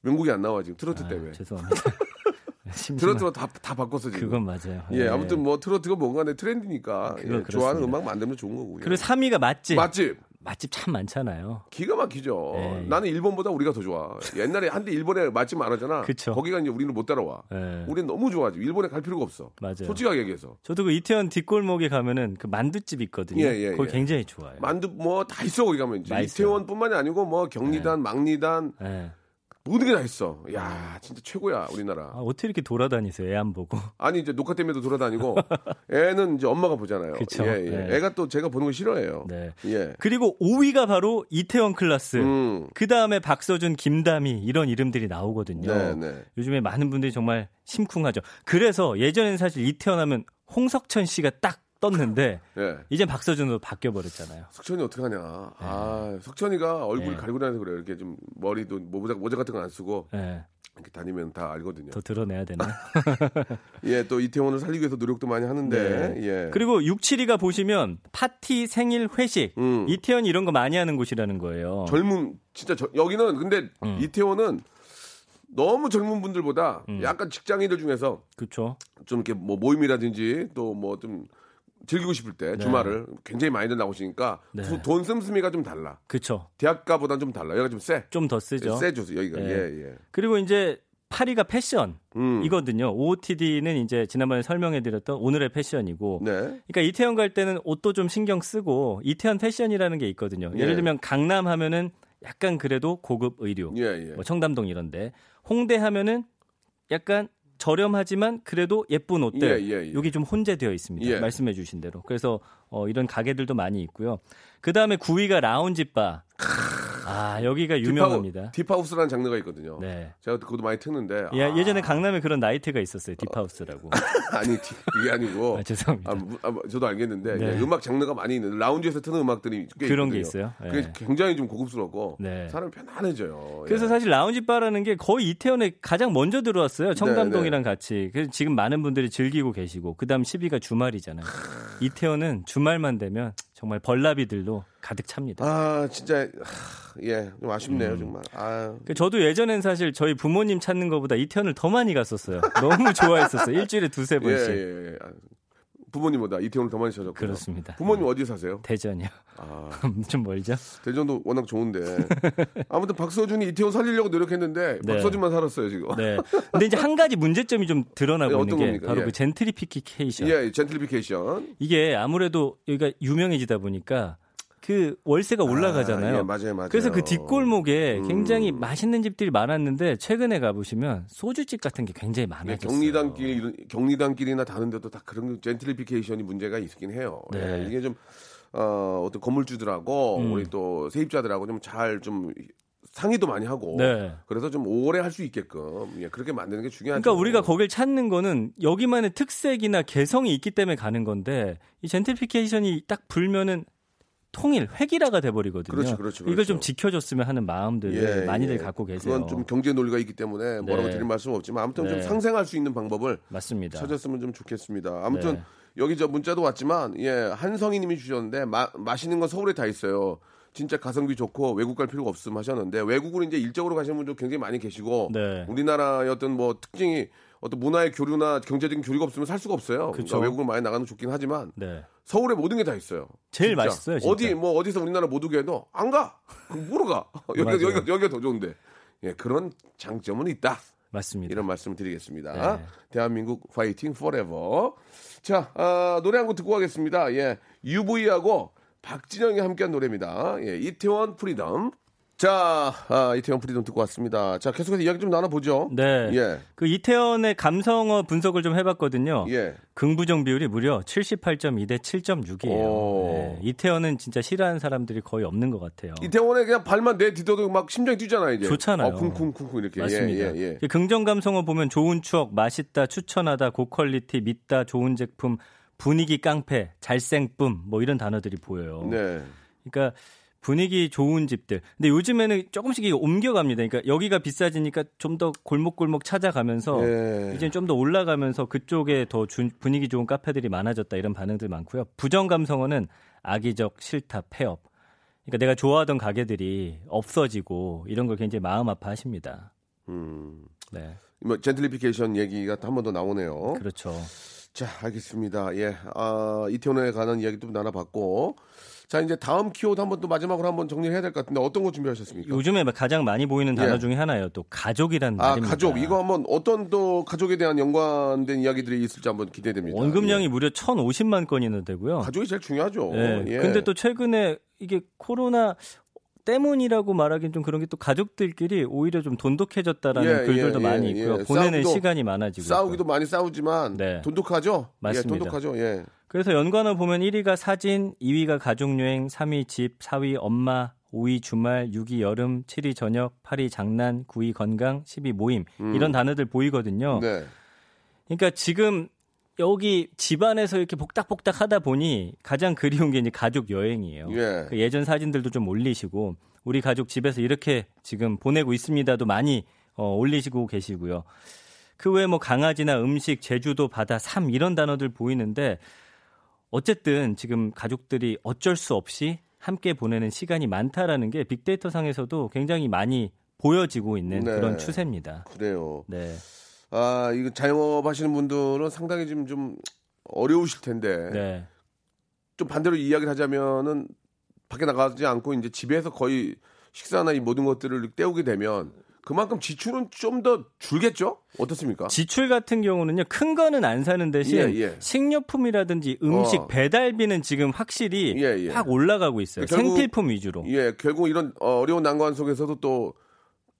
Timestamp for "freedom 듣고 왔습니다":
253.41-254.39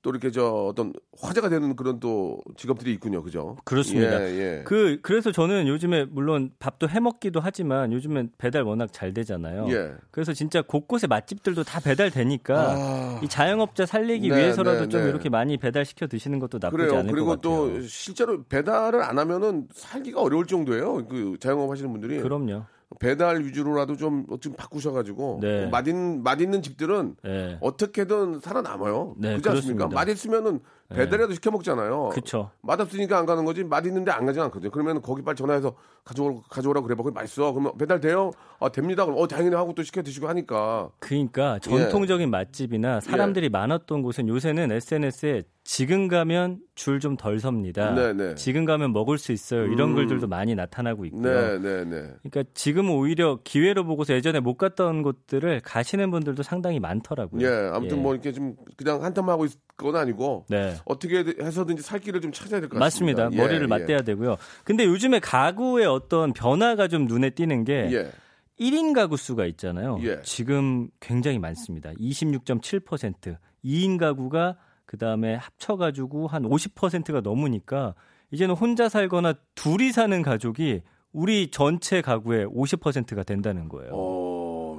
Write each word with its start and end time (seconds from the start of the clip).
또 0.04 0.10
이렇게 0.10 0.32
저 0.32 0.46
어떤 0.46 0.94
화제가 1.18 1.48
되는 1.48 1.76
그런 1.78 2.00
또 2.02 2.42
직업들이 2.58 2.92
있군요. 2.94 3.24
그죠? 3.24 3.56
그렇습니다. 3.64 4.22
예, 4.30 4.60
예. 4.60 4.64
그 4.66 5.00
그래서 5.02 5.32
저는 5.32 5.68
요즘에 5.70 6.06
물론 6.06 6.52
밥도 6.60 6.90
해 6.90 7.00
먹기도 7.00 7.40
하지만 7.40 7.92
요즘엔 7.94 8.32
배달 8.38 8.64
워낙 8.64 8.92
잘 8.92 9.14
되잖아요 9.14 9.66
예. 9.72 9.94
그래서 10.12 10.34
진짜 10.34 10.62
곳곳에 10.62 11.08
맛집들도 11.08 11.64
다 11.64 11.80
배달 11.80 12.12
되니까 12.12 12.76
아. 12.78 13.20
이 13.24 13.28
자영업자 13.30 13.86
살리기 13.86 14.28
네, 14.28 14.36
위해서라도 14.36 14.82
네, 14.82 14.90
좀 14.90 15.04
네. 15.04 15.10
이렇게 15.10 15.30
많이 15.30 15.56
배달시켜 15.58 16.08
드시는 16.08 16.40
것도 16.40 16.60
나쁘지 16.62 16.84
그래요. 16.84 17.00
않을 17.00 17.12
그리고 17.12 17.28
것 17.28 17.42
같아요 17.42 17.80
또 17.80 17.82
실제로 17.88 18.44
배달을 18.44 19.02
안 19.02 19.18
하면은 19.18 19.68
살기가 19.74 20.22
어려울 20.22 20.46
정도예요. 20.46 21.08
그 21.08 21.38
자영업 21.40 21.72
하시는 21.72 21.90
분들이 21.90 22.20
그럼요 22.20 22.64
배달 23.00 23.44
위주로라도 23.44 23.96
좀 23.98 24.26
좀 24.40 24.54
바꾸셔가지고 24.54 25.40
네. 25.42 25.68
맛있는 25.68 26.24
맛있는 26.24 26.62
집들은 26.62 27.16
네. 27.24 27.58
어떻게든 27.62 28.40
살아남아요. 28.40 29.16
네, 29.18 29.30
그렇지 29.30 29.50
않습니까? 29.50 29.88
그렇습니다. 29.88 29.88
네. 29.90 29.96
맛있으면은 29.96 30.60
배달이라도 30.94 31.34
시켜 31.34 31.52
먹잖아요. 31.52 32.10
그쵸. 32.14 32.52
맛없으니까 32.62 33.18
안 33.18 33.26
가는 33.26 33.44
거지 33.46 33.64
맛있는데 33.64 34.12
안 34.12 34.26
가지 34.26 34.40
않거든요. 34.40 34.72
그러면 34.72 35.02
거기 35.02 35.22
빨리 35.22 35.36
전화해서 35.36 35.76
가져오 36.06 36.42
가져오라고 36.50 36.86
그래 36.88 36.96
봐. 36.96 37.04
거기 37.04 37.14
맛있어. 37.14 37.52
그러면 37.52 37.78
배달 37.78 38.00
돼요? 38.00 38.32
아 38.60 38.70
됩니다. 38.70 39.06
그럼 39.06 39.20
어 39.20 39.28
다행이네 39.28 39.56
하고 39.56 39.74
또 39.74 39.84
시켜 39.84 40.02
드시고 40.02 40.28
하니까 40.30 40.90
그러니까 41.00 41.56
예. 41.56 41.60
전통적인 41.70 42.30
맛집이나 42.30 43.00
사람들이 43.00 43.50
많았던 43.50 44.02
곳은 44.04 44.28
요새는 44.28 44.72
SNS에 44.72 45.44
지금 45.66 46.08
가면 46.10 46.60
줄 46.76 47.00
좀 47.00 47.16
덜 47.18 47.40
섭니다. 47.40 47.94
네네. 47.94 48.36
지금 48.36 48.66
가면 48.66 48.92
먹을 48.94 49.18
수 49.18 49.32
있어요. 49.32 49.66
이런 49.66 49.90
음. 49.92 49.96
글들도 49.96 50.28
많이 50.28 50.56
나타나고 50.56 51.06
있고요. 51.06 51.22
네, 51.22 51.58
네, 51.60 51.84
네. 51.86 52.14
그러니까 52.24 52.44
지금 52.54 52.90
오히려 52.90 53.40
기회로 53.44 53.84
보고서 53.86 54.14
예전에 54.14 54.40
못 54.40 54.58
갔던 54.58 55.04
곳들을 55.04 55.62
가시는 55.62 56.12
분들도 56.12 56.44
상당히 56.44 56.80
많더라고요. 56.80 57.46
예, 57.46 57.70
아무튼 57.74 57.98
예. 57.98 58.02
뭐 58.02 58.14
이렇게 58.14 58.32
좀 58.32 58.56
그냥 58.78 59.04
한탄만 59.04 59.34
하고 59.34 59.46
있을 59.46 59.58
건 59.78 59.96
아니고 59.96 60.46
네. 60.50 60.76
어떻게 60.86 61.24
해서든지 61.42 61.84
살 61.84 62.00
길을 62.00 62.22
좀 62.22 62.32
찾아야 62.32 62.60
될것 62.60 62.78
맞습니다. 62.80 63.24
같습니다. 63.24 63.44
머리를 63.44 63.64
예, 63.64 63.68
맞대야 63.68 64.02
되고요. 64.02 64.38
근데 64.64 64.86
요즘에 64.86 65.20
가구의 65.20 65.86
어떤 65.86 66.34
변화가 66.34 66.88
좀 66.88 67.06
눈에 67.06 67.30
띄는 67.32 67.64
게 67.64 67.90
예. 67.92 67.96
예. 67.96 68.12
1인 68.60 68.94
가구 68.94 69.18
수가 69.18 69.46
있잖아요. 69.48 70.00
예. 70.04 70.22
지금 70.24 70.90
굉장히 71.00 71.40
많습니다. 71.40 71.92
26.7%. 71.94 73.38
2인 73.66 73.98
가구가 73.98 74.58
그다음에 74.86 75.36
합쳐 75.36 75.76
가지고 75.76 76.28
한 76.28 76.44
50%가 76.44 77.22
넘으니까 77.22 77.96
이제는 78.32 78.56
혼자 78.56 78.90
살거나 78.90 79.34
둘이 79.56 79.92
사는 79.92 80.22
가족이 80.22 80.82
우리 81.12 81.50
전체 81.52 82.02
가구의 82.02 82.48
50%가 82.48 83.24
된다는 83.24 83.70
거예요. 83.70 83.92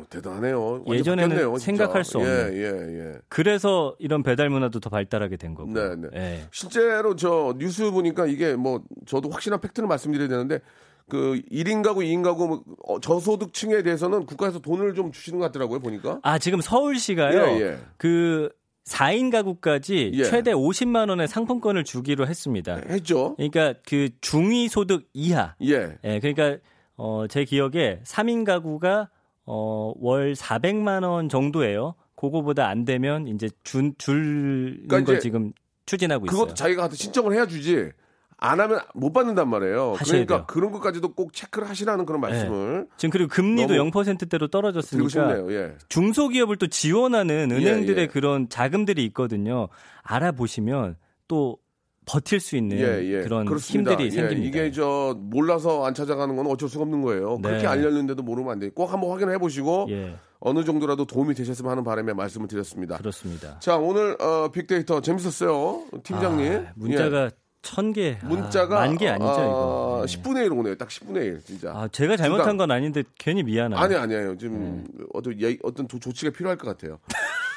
어, 0.04 0.08
대단하네요. 0.10 0.84
예전에는 0.88 1.28
바뀌었네요. 1.30 1.58
생각할 1.58 2.04
수 2.04 2.18
없는. 2.18 2.52
예, 2.54 2.58
예, 2.58 2.98
예. 2.98 3.18
그래서 3.28 3.96
이런 3.98 4.22
배달 4.22 4.50
문화도 4.50 4.80
더 4.80 4.90
발달하게 4.90 5.36
된 5.36 5.54
거고. 5.54 5.72
네, 5.72 5.96
네. 5.96 6.08
예. 6.14 6.40
실제로 6.52 7.16
저 7.16 7.54
뉴스 7.58 7.90
보니까 7.90 8.26
이게 8.26 8.54
뭐 8.54 8.82
저도 9.06 9.30
확실한 9.30 9.60
팩트를 9.60 9.88
말씀드려야 9.88 10.28
되는데 10.28 10.60
그 11.08 11.40
1인 11.50 11.82
가구, 11.82 12.00
2인 12.00 12.22
가구 12.22 12.46
뭐 12.46 12.64
어, 12.84 13.00
저소득층에 13.00 13.82
대해서는 13.82 14.26
국가에서 14.26 14.58
돈을 14.58 14.94
좀 14.94 15.12
주시는 15.12 15.38
것 15.38 15.46
같더라고요, 15.46 15.80
보니까. 15.80 16.20
아, 16.22 16.38
지금 16.38 16.60
서울시가요. 16.60 17.58
예, 17.58 17.60
예. 17.60 17.78
그 17.96 18.48
4인 18.86 19.30
가구까지 19.30 20.12
예. 20.14 20.24
최대 20.24 20.52
50만 20.52 21.08
원의 21.08 21.28
상품권을 21.28 21.84
주기로 21.84 22.26
했습니다. 22.26 22.80
했죠. 22.88 23.34
그러니까 23.36 23.74
그 23.86 24.10
중위 24.20 24.68
소득 24.68 25.08
이하. 25.12 25.54
예. 25.62 25.96
예, 26.04 26.20
그러니까 26.20 26.58
어, 26.96 27.26
제 27.28 27.44
기억에 27.44 28.00
3인 28.04 28.44
가구가 28.44 29.08
어, 29.46 29.92
월 29.96 30.34
400만 30.34 31.02
원 31.08 31.28
정도예요. 31.28 31.94
그거보다 32.16 32.68
안 32.68 32.84
되면 32.84 33.28
이제 33.28 33.48
준 33.62 33.94
줄는 33.98 34.86
그러니까 34.88 35.12
걸 35.12 35.20
지금 35.20 35.52
추진하고 35.86 36.26
있어요. 36.26 36.38
그것도 36.40 36.54
자기가 36.54 36.82
가서 36.82 36.96
신청을 36.96 37.34
해야 37.34 37.46
주지. 37.46 37.90
안 38.36 38.60
하면 38.60 38.80
못 38.94 39.12
받는단 39.12 39.48
말이에요. 39.48 39.94
그러니까 39.98 40.36
돼요. 40.36 40.44
그런 40.46 40.70
것까지도 40.72 41.14
꼭 41.14 41.32
체크를 41.32 41.68
하시라는 41.68 42.04
그런 42.04 42.20
말씀을 42.20 42.86
지금 42.96 43.10
그리고 43.10 43.28
금리도 43.28 43.74
너무 43.76 43.90
0%대로 43.90 44.48
드리고 44.48 44.48
떨어졌으니까. 44.48 45.52
예. 45.52 45.74
중소기업을 45.88 46.56
또 46.56 46.66
지원하는 46.66 47.50
은행들의 47.52 48.02
예. 48.02 48.06
그런 48.06 48.48
자금들이 48.48 49.04
있거든요. 49.06 49.68
알아보시면 50.02 50.96
또 51.28 51.58
버틸 52.06 52.38
수 52.40 52.56
있는 52.56 52.78
예, 52.78 53.02
예. 53.04 53.22
그런 53.22 53.46
그렇습니다. 53.46 53.92
힘들이 53.92 54.06
예, 54.08 54.10
생깁니다. 54.10 54.46
이게 54.46 54.70
저 54.72 55.16
몰라서 55.18 55.84
안 55.86 55.94
찾아가는 55.94 56.36
건 56.36 56.46
어쩔 56.46 56.68
수가 56.68 56.82
없는 56.82 57.00
거예요. 57.02 57.38
네. 57.42 57.48
그렇게 57.48 57.66
알렸는데도 57.66 58.22
모르면 58.22 58.52
안 58.52 58.58
돼. 58.58 58.68
꼭 58.70 58.92
한번 58.92 59.10
확인해 59.10 59.38
보시고 59.38 59.86
예, 59.90 60.14
어느 60.40 60.64
정도라도 60.64 61.06
도움이 61.06 61.34
되셨으면 61.34 61.70
하는 61.70 61.82
바람에 61.84 62.12
말씀을 62.12 62.46
드렸습니다. 62.48 62.98
그렇습니다. 62.98 63.58
자, 63.60 63.76
오늘 63.76 64.16
어, 64.20 64.50
빅데이터 64.52 65.00
재밌었어요. 65.00 65.84
팀장님. 66.02 66.52
아, 66.66 66.72
문자가 66.76 67.24
예. 67.24 67.30
천 67.62 67.94
개, 67.94 68.18
문자가 68.22 68.80
만개 68.80 69.08
아니죠 69.08 69.26
어, 69.26 69.34
이거. 69.34 70.04
네. 70.06 70.14
10분의 70.22 70.44
1 70.44 70.52
오네요. 70.52 70.74
딱 70.76 70.88
10분의 70.90 71.16
1 71.24 71.40
진짜. 71.46 71.70
아, 71.74 71.88
제가 71.88 72.18
잘못한 72.18 72.58
건 72.58 72.70
아닌데 72.70 73.02
괜히 73.18 73.42
미안해요. 73.42 73.80
아니 73.80 73.94
아니에요. 73.94 74.36
지금 74.36 74.86
어떤 75.14 75.40
얘기- 75.40 75.58
어떤 75.62 75.88
조, 75.88 75.98
조치가 75.98 76.30
필요할 76.32 76.58
것 76.58 76.66
같아요. 76.68 76.98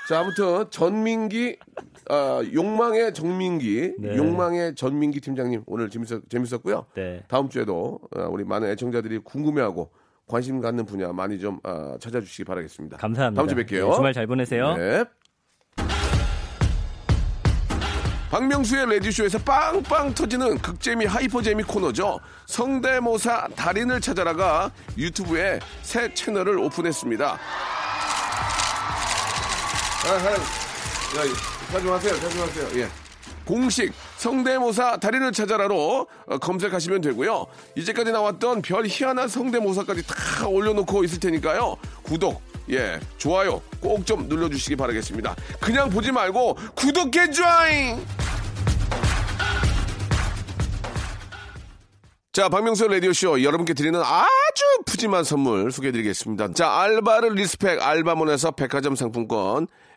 자 0.08 0.22
아무튼 0.22 0.66
전민기 0.70 1.58
아, 2.10 2.42
욕망의 2.54 3.14
정민기 3.14 3.96
네. 4.00 4.16
욕망의 4.16 4.76
전민기 4.76 5.20
팀장님 5.20 5.64
오늘 5.66 5.90
재밌었 5.90 6.22
재밌었고요. 6.30 6.86
네. 6.96 7.24
다음 7.28 7.50
주에도 7.50 8.00
어, 8.16 8.28
우리 8.30 8.46
많은 8.46 8.70
애청자들이 8.70 9.20
궁금해하고 9.20 9.92
관심 10.26 10.62
갖는 10.62 10.86
분야 10.86 11.12
많이 11.12 11.38
좀 11.40 11.60
아, 11.64 11.98
찾아주시기 12.00 12.46
바라겠습니다. 12.46 12.98
감사합니다. 12.98 13.42
다음 13.42 13.54
주에 13.54 13.66
뵐게요. 13.66 13.90
네, 13.90 13.96
주말 13.96 14.14
잘 14.14 14.28
보내세요. 14.28 14.78
네. 14.78 15.04
박명수의 18.32 18.90
레디쇼에서 18.90 19.40
빵빵 19.40 20.14
터지는 20.14 20.58
극재미 20.60 21.06
하이퍼재미 21.06 21.64
코너죠. 21.64 22.20
성대모사 22.46 23.50
달인을 23.56 24.00
찾아라가 24.00 24.72
유튜브에 24.98 25.60
새 25.82 26.14
채널을 26.14 26.60
오픈했습니다. 26.60 27.38
아, 30.08 30.12
아, 30.12 30.32
야, 30.32 31.34
자중하세요, 31.72 32.20
자중하세요. 32.20 32.82
예. 32.82 32.88
공식 33.46 33.94
성대모사 34.18 34.98
달인을 34.98 35.32
찾아라로 35.32 36.08
어, 36.28 36.38
검색하시면 36.38 37.02
되고요. 37.02 37.46
이제까지 37.76 38.12
나왔던 38.12 38.62
별 38.62 38.86
희한한 38.86 39.28
성대모사까지 39.30 40.06
다 40.06 40.48
올려놓고 40.48 41.04
있을 41.06 41.20
테니까요. 41.20 41.78
구독, 42.04 42.42
예, 42.72 43.00
좋아요 43.18 43.62
꼭 43.80 44.04
좀 44.06 44.28
눌러주시기 44.28 44.76
바라겠습니다. 44.76 45.36
그냥 45.62 45.90
보지 45.90 46.12
말고 46.12 46.58
구독해 46.76 47.32
줘잉! 47.32 48.06
자, 52.34 52.50
박명수 52.50 52.88
라디오쇼 52.88 53.44
여러분께 53.44 53.74
드리는 53.74 54.00
아주 54.00 54.64
푸짐한 54.86 55.24
선물 55.24 55.72
소개해드리겠습니다. 55.72 56.54
자, 56.54 56.72
알바를 56.82 57.34
respect 57.34 57.82
알바몬에서 57.82 58.52
백화점 58.52 58.96
상품권, 58.96 59.68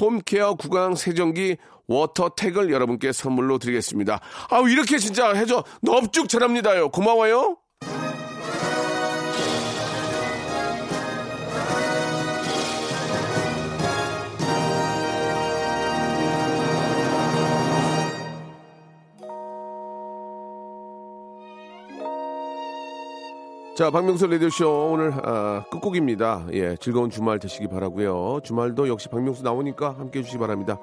홈케어 0.00 0.54
구강 0.54 0.94
세정기 0.94 1.56
워터택을 1.86 2.70
여러분께 2.70 3.12
선물로 3.12 3.58
드리겠습니다. 3.58 4.20
아우 4.50 4.68
이렇게 4.68 4.98
진짜 4.98 5.32
해줘 5.32 5.64
넙죽 5.82 6.28
잘합니다요. 6.28 6.90
고마워요. 6.90 7.56
자, 23.78 23.92
박명수 23.92 24.26
라디오쇼 24.26 24.90
오늘 24.90 25.12
아, 25.22 25.64
끝곡입니다. 25.70 26.48
예, 26.52 26.76
즐거운 26.80 27.10
주말 27.10 27.38
되시기 27.38 27.68
바라고요. 27.68 28.40
주말도 28.42 28.88
역시 28.88 29.08
박명수 29.08 29.44
나오니까 29.44 29.94
함께 29.96 30.18
해 30.18 30.22
주시기 30.24 30.40
바랍니다. 30.40 30.80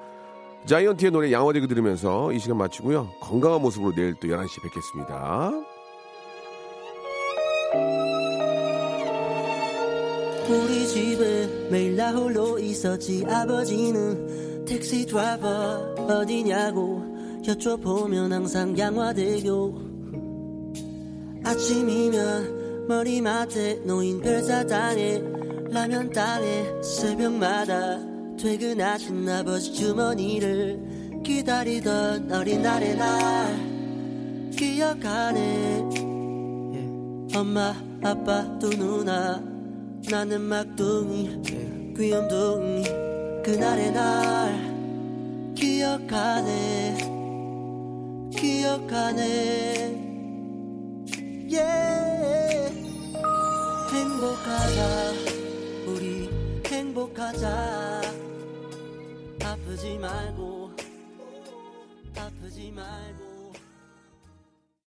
자이언티의 0.64 1.12
노래 1.12 1.30
양화대교 1.30 1.66
들으면서 1.66 2.32
이 2.32 2.38
시간 2.38 2.56
마치고요. 2.56 3.06
건강한 3.20 3.60
모습으로 3.60 3.94
내일 3.94 4.14
또 4.14 4.28
11시에 4.28 4.62
뵙겠습니다. 4.62 5.52
우리 10.48 10.86
집에 10.86 11.68
매일 11.70 11.96
나 11.96 12.12
홀로 12.12 12.58
있었지 12.58 13.26
아버지는 13.28 14.64
택시 14.64 15.04
드라이버 15.04 15.94
어디냐고 15.98 17.42
여쭤보면 17.42 18.30
항상 18.30 18.78
양화대교 18.78 19.82
아침이면 21.44 22.55
머리맡에 22.88 23.80
놓인 23.84 24.20
별사탕에 24.20 25.22
라면 25.70 26.10
땅에 26.10 26.64
새벽마다 26.82 27.98
퇴근하신 28.36 29.28
아버지 29.28 29.72
주머니를 29.74 31.20
기다리던 31.24 32.30
어린날의 32.30 32.96
날. 32.96 34.50
기억하네. 34.52 35.90
예. 36.74 37.36
엄마 37.36 37.74
아빠 38.02 38.58
두 38.58 38.70
누나 38.70 39.42
나는 40.08 40.40
막둥이 40.42 41.42
귀염둥이 41.96 42.84
그날의 43.42 43.92
날. 43.92 45.54
기억하네. 45.56 46.96
기억하네. 48.36 50.06
yeah. 51.48 52.25
행복하자. 53.96 55.12
우리 55.86 56.28
행복하자. 56.66 58.02
아프지 59.42 59.96
말고 59.96 60.70
아프지 62.16 62.72
말고 62.72 63.25